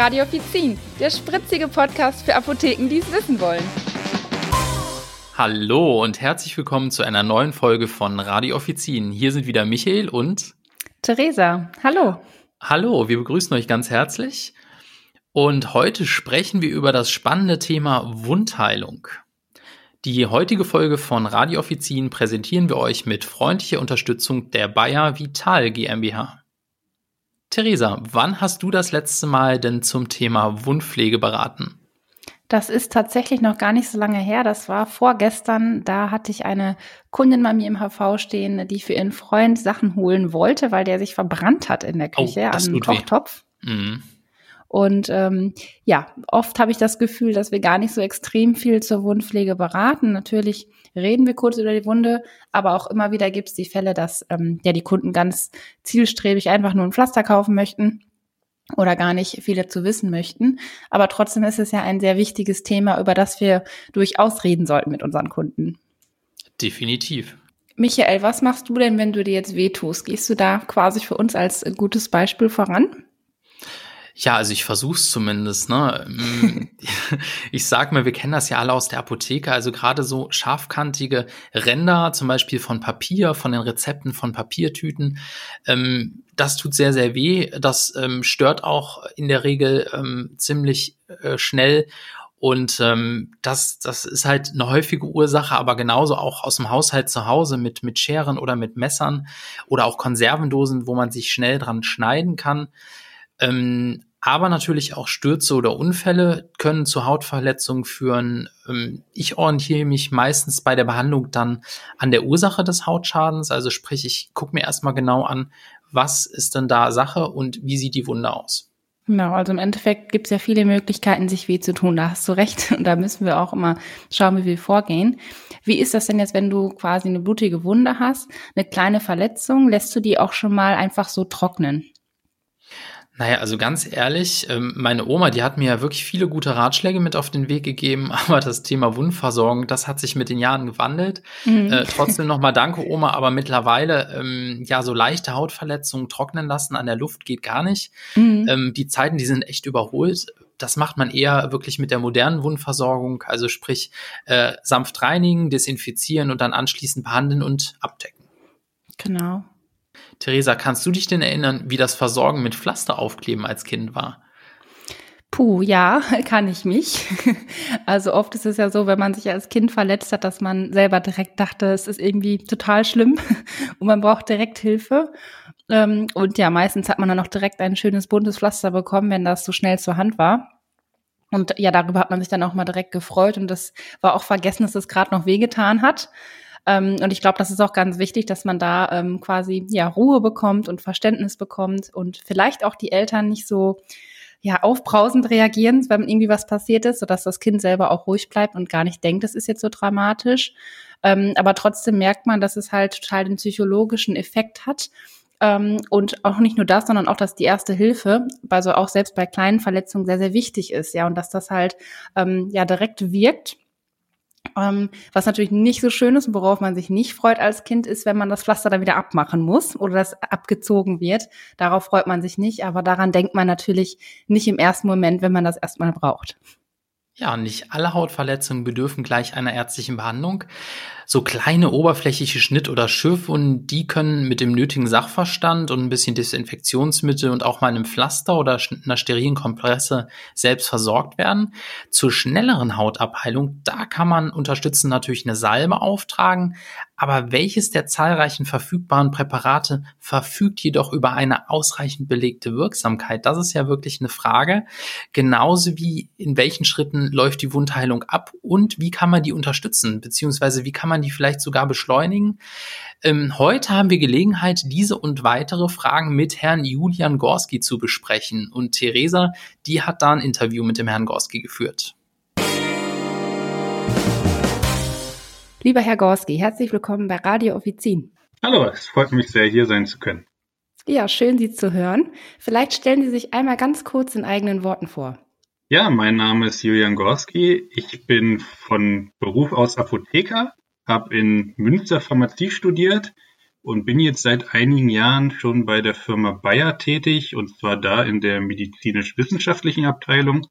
Radio 0.00 0.22
Offizin, 0.22 0.78
der 0.98 1.10
spritzige 1.10 1.68
Podcast 1.68 2.24
für 2.24 2.34
Apotheken, 2.34 2.88
die 2.88 3.00
es 3.00 3.12
wissen 3.12 3.38
wollen. 3.38 3.62
Hallo 5.36 6.02
und 6.02 6.22
herzlich 6.22 6.56
willkommen 6.56 6.90
zu 6.90 7.02
einer 7.02 7.22
neuen 7.22 7.52
Folge 7.52 7.86
von 7.86 8.18
Radio 8.18 8.56
Offizin. 8.56 9.10
Hier 9.10 9.30
sind 9.30 9.46
wieder 9.46 9.66
Michael 9.66 10.08
und 10.08 10.54
Theresa. 11.02 11.70
Hallo. 11.84 12.18
Hallo, 12.62 13.10
wir 13.10 13.18
begrüßen 13.18 13.54
euch 13.54 13.68
ganz 13.68 13.90
herzlich. 13.90 14.54
Und 15.32 15.74
heute 15.74 16.06
sprechen 16.06 16.62
wir 16.62 16.70
über 16.70 16.92
das 16.92 17.10
spannende 17.10 17.58
Thema 17.58 18.10
Wundheilung. 18.24 19.06
Die 20.06 20.24
heutige 20.24 20.64
Folge 20.64 20.96
von 20.96 21.26
Radio 21.26 21.60
Offizin 21.60 22.08
präsentieren 22.08 22.70
wir 22.70 22.78
euch 22.78 23.04
mit 23.04 23.26
freundlicher 23.26 23.80
Unterstützung 23.80 24.50
der 24.50 24.66
Bayer 24.66 25.18
Vital 25.18 25.70
GmbH. 25.70 26.39
Theresa, 27.50 28.00
wann 28.10 28.40
hast 28.40 28.62
du 28.62 28.70
das 28.70 28.92
letzte 28.92 29.26
Mal 29.26 29.58
denn 29.58 29.82
zum 29.82 30.08
Thema 30.08 30.64
Wundpflege 30.64 31.18
beraten? 31.18 31.74
Das 32.46 32.68
ist 32.68 32.92
tatsächlich 32.92 33.40
noch 33.40 33.58
gar 33.58 33.72
nicht 33.72 33.88
so 33.88 33.98
lange 33.98 34.18
her. 34.18 34.42
Das 34.42 34.68
war 34.68 34.86
vorgestern. 34.86 35.84
Da 35.84 36.10
hatte 36.10 36.32
ich 36.32 36.44
eine 36.44 36.76
Kundin 37.10 37.42
bei 37.42 37.52
mir 37.52 37.68
im 37.68 37.78
HV 37.78 38.18
stehen, 38.18 38.66
die 38.66 38.80
für 38.80 38.94
ihren 38.94 39.12
Freund 39.12 39.56
Sachen 39.58 39.94
holen 39.94 40.32
wollte, 40.32 40.72
weil 40.72 40.84
der 40.84 40.98
sich 40.98 41.14
verbrannt 41.14 41.68
hat 41.68 41.84
in 41.84 41.98
der 41.98 42.10
oh, 42.16 42.24
Küche 42.24 42.50
oh, 42.52 42.56
an 42.56 42.64
einem 42.64 42.80
Kochtopf. 42.80 43.44
Mhm. 43.62 44.02
Und 44.70 45.08
ähm, 45.10 45.52
ja, 45.84 46.06
oft 46.28 46.60
habe 46.60 46.70
ich 46.70 46.76
das 46.76 47.00
Gefühl, 47.00 47.32
dass 47.32 47.50
wir 47.50 47.58
gar 47.58 47.76
nicht 47.78 47.92
so 47.92 48.00
extrem 48.00 48.54
viel 48.54 48.80
zur 48.80 49.02
Wundpflege 49.02 49.56
beraten. 49.56 50.12
Natürlich 50.12 50.68
reden 50.94 51.26
wir 51.26 51.34
kurz 51.34 51.58
über 51.58 51.72
die 51.72 51.84
Wunde, 51.84 52.22
aber 52.52 52.76
auch 52.76 52.86
immer 52.86 53.10
wieder 53.10 53.32
gibt 53.32 53.48
es 53.48 53.54
die 53.54 53.64
Fälle, 53.64 53.94
dass 53.94 54.24
ähm, 54.30 54.60
ja 54.62 54.72
die 54.72 54.82
Kunden 54.82 55.12
ganz 55.12 55.50
zielstrebig 55.82 56.50
einfach 56.50 56.72
nur 56.72 56.84
ein 56.84 56.92
Pflaster 56.92 57.24
kaufen 57.24 57.56
möchten 57.56 58.04
oder 58.76 58.94
gar 58.94 59.12
nicht 59.12 59.42
viele 59.42 59.66
zu 59.66 59.82
wissen 59.82 60.08
möchten. 60.08 60.60
Aber 60.88 61.08
trotzdem 61.08 61.42
ist 61.42 61.58
es 61.58 61.72
ja 61.72 61.82
ein 61.82 61.98
sehr 61.98 62.16
wichtiges 62.16 62.62
Thema, 62.62 63.00
über 63.00 63.14
das 63.14 63.40
wir 63.40 63.64
durchaus 63.92 64.44
reden 64.44 64.66
sollten 64.66 64.92
mit 64.92 65.02
unseren 65.02 65.30
Kunden. 65.30 65.80
Definitiv. 66.62 67.36
Michael, 67.74 68.22
was 68.22 68.40
machst 68.40 68.68
du 68.68 68.74
denn, 68.74 68.98
wenn 68.98 69.12
du 69.12 69.24
dir 69.24 69.34
jetzt 69.34 69.56
wehtust? 69.56 70.04
Gehst 70.04 70.30
du 70.30 70.36
da 70.36 70.58
quasi 70.58 71.00
für 71.00 71.16
uns 71.16 71.34
als 71.34 71.64
gutes 71.76 72.08
Beispiel 72.08 72.48
voran? 72.48 73.04
Ja, 74.14 74.36
also 74.36 74.52
ich 74.52 74.64
versuch's 74.64 75.10
zumindest. 75.10 75.68
Ne? 75.68 76.06
Mm, 76.20 76.68
ich 77.52 77.66
sag 77.66 77.92
mal, 77.92 78.04
wir 78.04 78.12
kennen 78.12 78.32
das 78.32 78.48
ja 78.48 78.58
alle 78.58 78.72
aus 78.72 78.88
der 78.88 78.98
Apotheke. 78.98 79.52
Also 79.52 79.72
gerade 79.72 80.02
so 80.02 80.28
scharfkantige 80.30 81.26
Ränder, 81.54 82.12
zum 82.12 82.28
Beispiel 82.28 82.58
von 82.58 82.80
Papier, 82.80 83.34
von 83.34 83.52
den 83.52 83.60
Rezepten 83.60 84.12
von 84.12 84.32
Papiertüten, 84.32 85.18
ähm, 85.66 86.24
das 86.36 86.56
tut 86.56 86.74
sehr, 86.74 86.92
sehr 86.92 87.14
weh. 87.14 87.50
Das 87.58 87.94
ähm, 87.96 88.22
stört 88.22 88.64
auch 88.64 89.04
in 89.16 89.28
der 89.28 89.44
Regel 89.44 89.88
ähm, 89.92 90.34
ziemlich 90.38 90.96
äh, 91.22 91.38
schnell. 91.38 91.86
Und 92.40 92.80
ähm, 92.80 93.32
das, 93.42 93.78
das 93.80 94.06
ist 94.06 94.24
halt 94.24 94.52
eine 94.54 94.66
häufige 94.70 95.06
Ursache, 95.06 95.54
aber 95.56 95.76
genauso 95.76 96.16
auch 96.16 96.42
aus 96.42 96.56
dem 96.56 96.70
Haushalt 96.70 97.10
zu 97.10 97.26
Hause 97.26 97.58
mit, 97.58 97.82
mit 97.82 97.98
Scheren 97.98 98.38
oder 98.38 98.56
mit 98.56 98.78
Messern 98.78 99.26
oder 99.66 99.84
auch 99.84 99.98
Konservendosen, 99.98 100.86
wo 100.86 100.94
man 100.94 101.10
sich 101.10 101.30
schnell 101.30 101.58
dran 101.58 101.82
schneiden 101.82 102.36
kann. 102.36 102.68
Ähm, 103.40 104.04
aber 104.20 104.50
natürlich 104.50 104.94
auch 104.94 105.08
Stürze 105.08 105.54
oder 105.54 105.76
Unfälle 105.76 106.50
können 106.58 106.84
zu 106.84 107.06
Hautverletzungen 107.06 107.84
führen. 107.84 108.48
Ähm, 108.68 109.02
ich 109.12 109.38
orientiere 109.38 109.86
mich 109.86 110.10
meistens 110.10 110.60
bei 110.60 110.74
der 110.76 110.84
Behandlung 110.84 111.30
dann 111.30 111.62
an 111.96 112.10
der 112.10 112.24
Ursache 112.24 112.62
des 112.62 112.86
Hautschadens. 112.86 113.50
Also 113.50 113.70
sprich, 113.70 114.04
ich 114.04 114.30
gucke 114.34 114.54
mir 114.54 114.62
erstmal 114.62 114.94
genau 114.94 115.24
an, 115.24 115.52
was 115.90 116.26
ist 116.26 116.54
denn 116.54 116.68
da 116.68 116.92
Sache 116.92 117.28
und 117.28 117.60
wie 117.62 117.78
sieht 117.78 117.94
die 117.94 118.06
Wunde 118.06 118.32
aus. 118.32 118.70
Genau, 119.06 119.32
also 119.32 119.52
im 119.52 119.58
Endeffekt 119.58 120.12
gibt 120.12 120.26
es 120.26 120.30
ja 120.30 120.38
viele 120.38 120.64
Möglichkeiten, 120.64 121.28
sich 121.28 121.48
weh 121.48 121.58
zu 121.58 121.72
tun. 121.72 121.96
Da 121.96 122.10
hast 122.10 122.28
du 122.28 122.32
recht. 122.32 122.70
Und 122.76 122.84
da 122.84 122.94
müssen 122.94 123.26
wir 123.26 123.40
auch 123.40 123.52
immer 123.52 123.76
schauen, 124.12 124.36
wie 124.36 124.44
wir 124.44 124.58
vorgehen. 124.58 125.18
Wie 125.64 125.80
ist 125.80 125.94
das 125.94 126.06
denn 126.06 126.18
jetzt, 126.18 126.34
wenn 126.34 126.50
du 126.50 126.68
quasi 126.68 127.08
eine 127.08 127.20
blutige 127.20 127.64
Wunde 127.64 127.98
hast, 127.98 128.30
eine 128.54 128.66
kleine 128.66 129.00
Verletzung, 129.00 129.68
lässt 129.68 129.96
du 129.96 130.00
die 130.00 130.18
auch 130.18 130.32
schon 130.32 130.54
mal 130.54 130.74
einfach 130.74 131.08
so 131.08 131.24
trocknen? 131.24 131.86
Naja, 133.20 133.36
also 133.36 133.58
ganz 133.58 133.86
ehrlich, 133.86 134.48
ähm, 134.48 134.72
meine 134.76 135.06
Oma, 135.06 135.28
die 135.28 135.42
hat 135.42 135.58
mir 135.58 135.66
ja 135.66 135.80
wirklich 135.82 136.06
viele 136.06 136.26
gute 136.26 136.56
Ratschläge 136.56 137.00
mit 137.00 137.16
auf 137.16 137.28
den 137.28 137.50
Weg 137.50 137.64
gegeben, 137.64 138.10
aber 138.26 138.40
das 138.40 138.62
Thema 138.62 138.96
Wundversorgung, 138.96 139.66
das 139.66 139.86
hat 139.86 140.00
sich 140.00 140.16
mit 140.16 140.30
den 140.30 140.38
Jahren 140.38 140.64
gewandelt. 140.64 141.22
Mhm. 141.44 141.70
Äh, 141.70 141.84
trotzdem 141.84 142.26
nochmal 142.26 142.54
danke, 142.54 142.82
Oma, 142.88 143.10
aber 143.10 143.30
mittlerweile, 143.30 144.14
ähm, 144.18 144.64
ja, 144.64 144.82
so 144.82 144.94
leichte 144.94 145.34
Hautverletzungen 145.34 146.08
trocknen 146.08 146.46
lassen 146.46 146.76
an 146.76 146.86
der 146.86 146.96
Luft 146.96 147.26
geht 147.26 147.42
gar 147.42 147.62
nicht. 147.62 147.92
Mhm. 148.14 148.46
Ähm, 148.48 148.72
die 148.74 148.86
Zeiten, 148.86 149.18
die 149.18 149.26
sind 149.26 149.42
echt 149.42 149.66
überholt. 149.66 150.28
Das 150.56 150.78
macht 150.78 150.96
man 150.96 151.10
eher 151.10 151.52
wirklich 151.52 151.78
mit 151.78 151.90
der 151.90 151.98
modernen 151.98 152.42
Wundversorgung, 152.42 153.22
also 153.26 153.48
sprich 153.48 153.90
äh, 154.24 154.54
sanft 154.62 155.02
reinigen, 155.02 155.50
desinfizieren 155.50 156.30
und 156.30 156.40
dann 156.40 156.54
anschließend 156.54 157.04
behandeln 157.04 157.42
und 157.42 157.74
abdecken. 157.80 158.24
Genau. 158.96 159.44
Theresa, 160.20 160.54
kannst 160.54 160.86
du 160.86 160.92
dich 160.92 161.06
denn 161.06 161.22
erinnern, 161.22 161.64
wie 161.66 161.78
das 161.78 161.94
Versorgen 161.94 162.42
mit 162.42 162.54
Pflasteraufkleben 162.54 163.44
als 163.44 163.64
Kind 163.64 163.94
war? 163.94 164.22
Puh, 165.30 165.62
ja, 165.62 166.02
kann 166.24 166.46
ich 166.46 166.64
mich. 166.64 167.06
Also 167.86 168.12
oft 168.12 168.34
ist 168.34 168.46
es 168.46 168.56
ja 168.56 168.70
so, 168.70 168.86
wenn 168.86 168.98
man 168.98 169.14
sich 169.14 169.30
als 169.30 169.48
Kind 169.48 169.72
verletzt 169.72 170.12
hat, 170.12 170.22
dass 170.22 170.40
man 170.40 170.72
selber 170.72 171.00
direkt 171.00 171.40
dachte, 171.40 171.72
es 171.72 171.88
ist 171.88 172.00
irgendwie 172.00 172.38
total 172.38 172.84
schlimm 172.84 173.18
und 173.78 173.86
man 173.86 174.00
braucht 174.00 174.28
direkt 174.28 174.58
Hilfe. 174.58 175.12
Ähm, 175.68 176.06
und 176.14 176.38
ja, 176.38 176.50
meistens 176.50 176.88
hat 176.88 176.98
man 176.98 177.08
dann 177.08 177.18
auch 177.18 177.26
direkt 177.26 177.60
ein 177.60 177.74
schönes 177.74 178.06
buntes 178.06 178.38
Pflaster 178.38 178.70
bekommen, 178.70 179.10
wenn 179.10 179.24
das 179.24 179.44
so 179.44 179.52
schnell 179.52 179.78
zur 179.78 179.96
Hand 179.96 180.18
war. 180.18 180.60
Und 181.32 181.54
ja, 181.58 181.70
darüber 181.70 182.00
hat 182.00 182.10
man 182.10 182.20
sich 182.20 182.28
dann 182.28 182.42
auch 182.42 182.54
mal 182.54 182.64
direkt 182.64 182.92
gefreut 182.92 183.38
und 183.38 183.48
das 183.48 183.72
war 184.00 184.14
auch 184.14 184.22
vergessen, 184.22 184.62
dass 184.64 184.74
es 184.74 184.88
gerade 184.88 185.12
noch 185.12 185.26
wehgetan 185.26 185.82
hat. 185.82 186.10
Ähm, 186.66 186.96
und 187.02 187.12
ich 187.12 187.20
glaube, 187.20 187.38
das 187.38 187.50
ist 187.50 187.60
auch 187.60 187.72
ganz 187.72 187.98
wichtig, 187.98 188.26
dass 188.26 188.44
man 188.44 188.58
da 188.58 188.88
ähm, 188.92 189.20
quasi 189.20 189.66
ja 189.70 189.86
Ruhe 189.86 190.20
bekommt 190.20 190.68
und 190.68 190.80
Verständnis 190.80 191.36
bekommt 191.36 191.90
und 191.92 192.20
vielleicht 192.24 192.64
auch 192.64 192.74
die 192.74 192.92
Eltern 192.92 193.28
nicht 193.28 193.46
so 193.46 193.80
ja 194.42 194.62
aufbrausend 194.62 195.28
reagieren, 195.30 195.86
wenn 195.88 196.08
irgendwie 196.08 196.28
was 196.28 196.46
passiert 196.46 196.84
ist, 196.86 197.00
sodass 197.00 197.24
das 197.24 197.40
Kind 197.40 197.60
selber 197.60 197.90
auch 197.90 198.06
ruhig 198.06 198.28
bleibt 198.28 198.54
und 198.54 198.68
gar 198.68 198.84
nicht 198.84 199.04
denkt, 199.04 199.24
es 199.24 199.34
ist 199.34 199.46
jetzt 199.48 199.60
so 199.60 199.68
dramatisch. 199.70 200.54
Ähm, 201.02 201.34
aber 201.36 201.54
trotzdem 201.54 201.98
merkt 201.98 202.26
man, 202.26 202.40
dass 202.40 202.56
es 202.56 202.72
halt 202.72 203.00
total 203.02 203.24
den 203.24 203.36
psychologischen 203.36 204.16
Effekt 204.16 204.66
hat. 204.66 204.90
Ähm, 205.40 205.80
und 205.88 206.24
auch 206.24 206.38
nicht 206.38 206.58
nur 206.58 206.66
das, 206.66 206.86
sondern 206.86 207.08
auch, 207.08 207.16
dass 207.16 207.34
die 207.34 207.44
erste 207.44 207.72
Hilfe, 207.72 208.28
also 208.50 208.72
auch 208.72 208.88
selbst 208.88 209.14
bei 209.14 209.24
kleinen 209.24 209.60
Verletzungen 209.60 210.04
sehr, 210.04 210.18
sehr 210.18 210.34
wichtig 210.34 210.72
ist, 210.72 210.92
ja, 210.94 211.06
und 211.06 211.16
dass 211.16 211.30
das 211.30 211.50
halt 211.50 211.76
ähm, 212.14 212.50
ja 212.52 212.66
direkt 212.66 213.12
wirkt 213.12 213.56
ähm, 214.56 214.90
was 215.12 215.26
natürlich 215.26 215.50
nicht 215.50 215.80
so 215.80 215.90
schön 215.90 216.16
ist 216.16 216.28
und 216.28 216.34
worauf 216.34 216.60
man 216.60 216.74
sich 216.74 216.90
nicht 216.90 217.14
freut 217.14 217.38
als 217.38 217.64
Kind, 217.64 217.86
ist, 217.86 218.06
wenn 218.06 218.16
man 218.16 218.28
das 218.28 218.42
Pflaster 218.42 218.70
dann 218.70 218.80
wieder 218.80 218.96
abmachen 218.96 219.40
muss 219.40 219.78
oder 219.78 219.94
das 219.94 220.20
abgezogen 220.22 221.00
wird. 221.00 221.24
Darauf 221.56 221.84
freut 221.84 222.06
man 222.06 222.22
sich 222.22 222.38
nicht, 222.38 222.64
aber 222.64 222.82
daran 222.82 223.12
denkt 223.12 223.34
man 223.34 223.46
natürlich 223.46 223.98
nicht 224.26 224.48
im 224.48 224.58
ersten 224.58 224.86
Moment, 224.86 225.22
wenn 225.22 225.32
man 225.32 225.44
das 225.44 225.56
erstmal 225.56 225.92
braucht. 225.92 226.38
Ja, 227.14 227.36
nicht 227.36 227.72
alle 227.72 227.92
Hautverletzungen 227.92 228.64
bedürfen 228.64 229.04
gleich 229.04 229.34
einer 229.34 229.52
ärztlichen 229.52 229.96
Behandlung. 229.96 230.44
So 231.12 231.22
kleine 231.22 231.72
oberflächliche 231.72 232.38
Schnitt- 232.38 232.68
oder 232.68 232.86
Schürfwunden, 232.86 233.66
die 233.66 233.88
können 233.88 234.28
mit 234.28 234.38
dem 234.38 234.52
nötigen 234.52 234.86
Sachverstand 234.86 235.72
und 235.72 235.80
ein 235.80 235.88
bisschen 235.88 236.14
Desinfektionsmittel 236.14 237.30
und 237.30 237.42
auch 237.42 237.60
mal 237.60 237.66
einem 237.66 237.84
Pflaster 237.84 238.38
oder 238.38 238.60
einer 238.84 238.96
sterilen 238.96 239.34
Kompresse 239.34 240.06
selbst 240.36 240.68
versorgt 240.68 241.18
werden. 241.18 241.52
Zur 241.90 242.12
schnelleren 242.12 242.76
Hautabheilung, 242.76 243.60
da 243.64 243.86
kann 243.86 244.06
man 244.06 244.30
unterstützen 244.30 244.88
natürlich 244.88 245.26
eine 245.26 245.34
Salbe 245.34 245.82
auftragen, 245.82 246.54
aber 247.00 247.32
welches 247.32 247.70
der 247.70 247.86
zahlreichen 247.86 248.44
verfügbaren 248.44 249.10
Präparate 249.10 249.84
verfügt 249.98 250.60
jedoch 250.60 250.92
über 250.92 251.14
eine 251.14 251.48
ausreichend 251.48 252.10
belegte 252.10 252.54
Wirksamkeit? 252.54 253.24
Das 253.24 253.38
ist 253.38 253.54
ja 253.54 253.66
wirklich 253.68 254.02
eine 254.02 254.10
Frage. 254.10 254.64
Genauso 255.14 255.78
wie 255.78 256.10
in 256.18 256.36
welchen 256.36 256.66
Schritten 256.66 257.08
läuft 257.10 257.40
die 257.40 257.54
Wundheilung 257.54 258.02
ab 258.02 258.32
und 258.42 258.78
wie 258.78 258.90
kann 258.90 259.08
man 259.08 259.22
die 259.22 259.32
unterstützen, 259.32 260.02
beziehungsweise 260.02 260.66
wie 260.66 260.72
kann 260.72 260.90
man 260.90 260.99
die 261.02 261.10
vielleicht 261.10 261.40
sogar 261.40 261.66
beschleunigen? 261.66 262.38
Ähm, 263.02 263.38
heute 263.38 263.70
haben 263.70 263.90
wir 263.90 263.98
Gelegenheit, 263.98 264.62
diese 264.66 264.98
und 264.98 265.22
weitere 265.22 265.68
Fragen 265.68 266.14
mit 266.14 266.42
Herrn 266.42 266.64
Julian 266.64 267.18
Gorski 267.18 267.60
zu 267.60 267.78
besprechen. 267.78 268.50
Und 268.52 268.72
Theresa, 268.72 269.32
die 269.66 269.82
hat 269.82 270.02
da 270.02 270.12
ein 270.12 270.20
Interview 270.20 270.64
mit 270.64 270.78
dem 270.78 270.88
Herrn 270.88 271.06
Gorski 271.06 271.40
geführt. 271.40 271.94
Lieber 275.62 275.80
Herr 275.80 275.96
Gorski, 275.96 276.36
herzlich 276.36 276.72
willkommen 276.72 277.06
bei 277.06 277.16
Radio 277.16 277.54
Offizin. 277.54 278.12
Hallo, 278.42 278.64
es 278.64 278.86
freut 278.86 279.12
mich 279.12 279.30
sehr, 279.30 279.46
hier 279.46 279.66
sein 279.66 279.84
zu 279.84 279.98
können. 279.98 280.26
Ja, 280.86 281.06
schön, 281.08 281.36
Sie 281.36 281.52
zu 281.52 281.72
hören. 281.72 282.12
Vielleicht 282.38 282.72
stellen 282.72 283.02
Sie 283.02 283.10
sich 283.10 283.34
einmal 283.34 283.58
ganz 283.58 283.84
kurz 283.84 284.14
in 284.14 284.24
eigenen 284.24 284.64
Worten 284.64 284.86
vor. 284.86 285.18
Ja, 285.68 285.90
mein 285.90 286.16
Name 286.16 286.46
ist 286.46 286.62
Julian 286.62 286.96
Gorski. 286.96 287.68
Ich 287.70 288.06
bin 288.06 288.40
von 288.40 289.12
Beruf 289.20 289.52
aus 289.52 289.76
Apotheker, 289.76 290.54
habe 290.90 291.16
in 291.16 291.54
Münster 291.56 292.02
Pharmazie 292.02 292.50
studiert, 292.50 293.14
und 293.62 293.84
bin 293.84 294.00
jetzt 294.00 294.22
seit 294.22 294.54
einigen 294.54 294.88
Jahren 294.88 295.30
schon 295.30 295.66
bei 295.66 295.80
der 295.82 295.94
Firma 295.94 296.32
Bayer 296.32 296.78
tätig 296.78 297.36
und 297.36 297.56
zwar 297.58 297.76
da 297.76 298.02
in 298.02 298.20
der 298.20 298.40
medizinisch-wissenschaftlichen 298.40 299.84
Abteilung. 299.84 300.46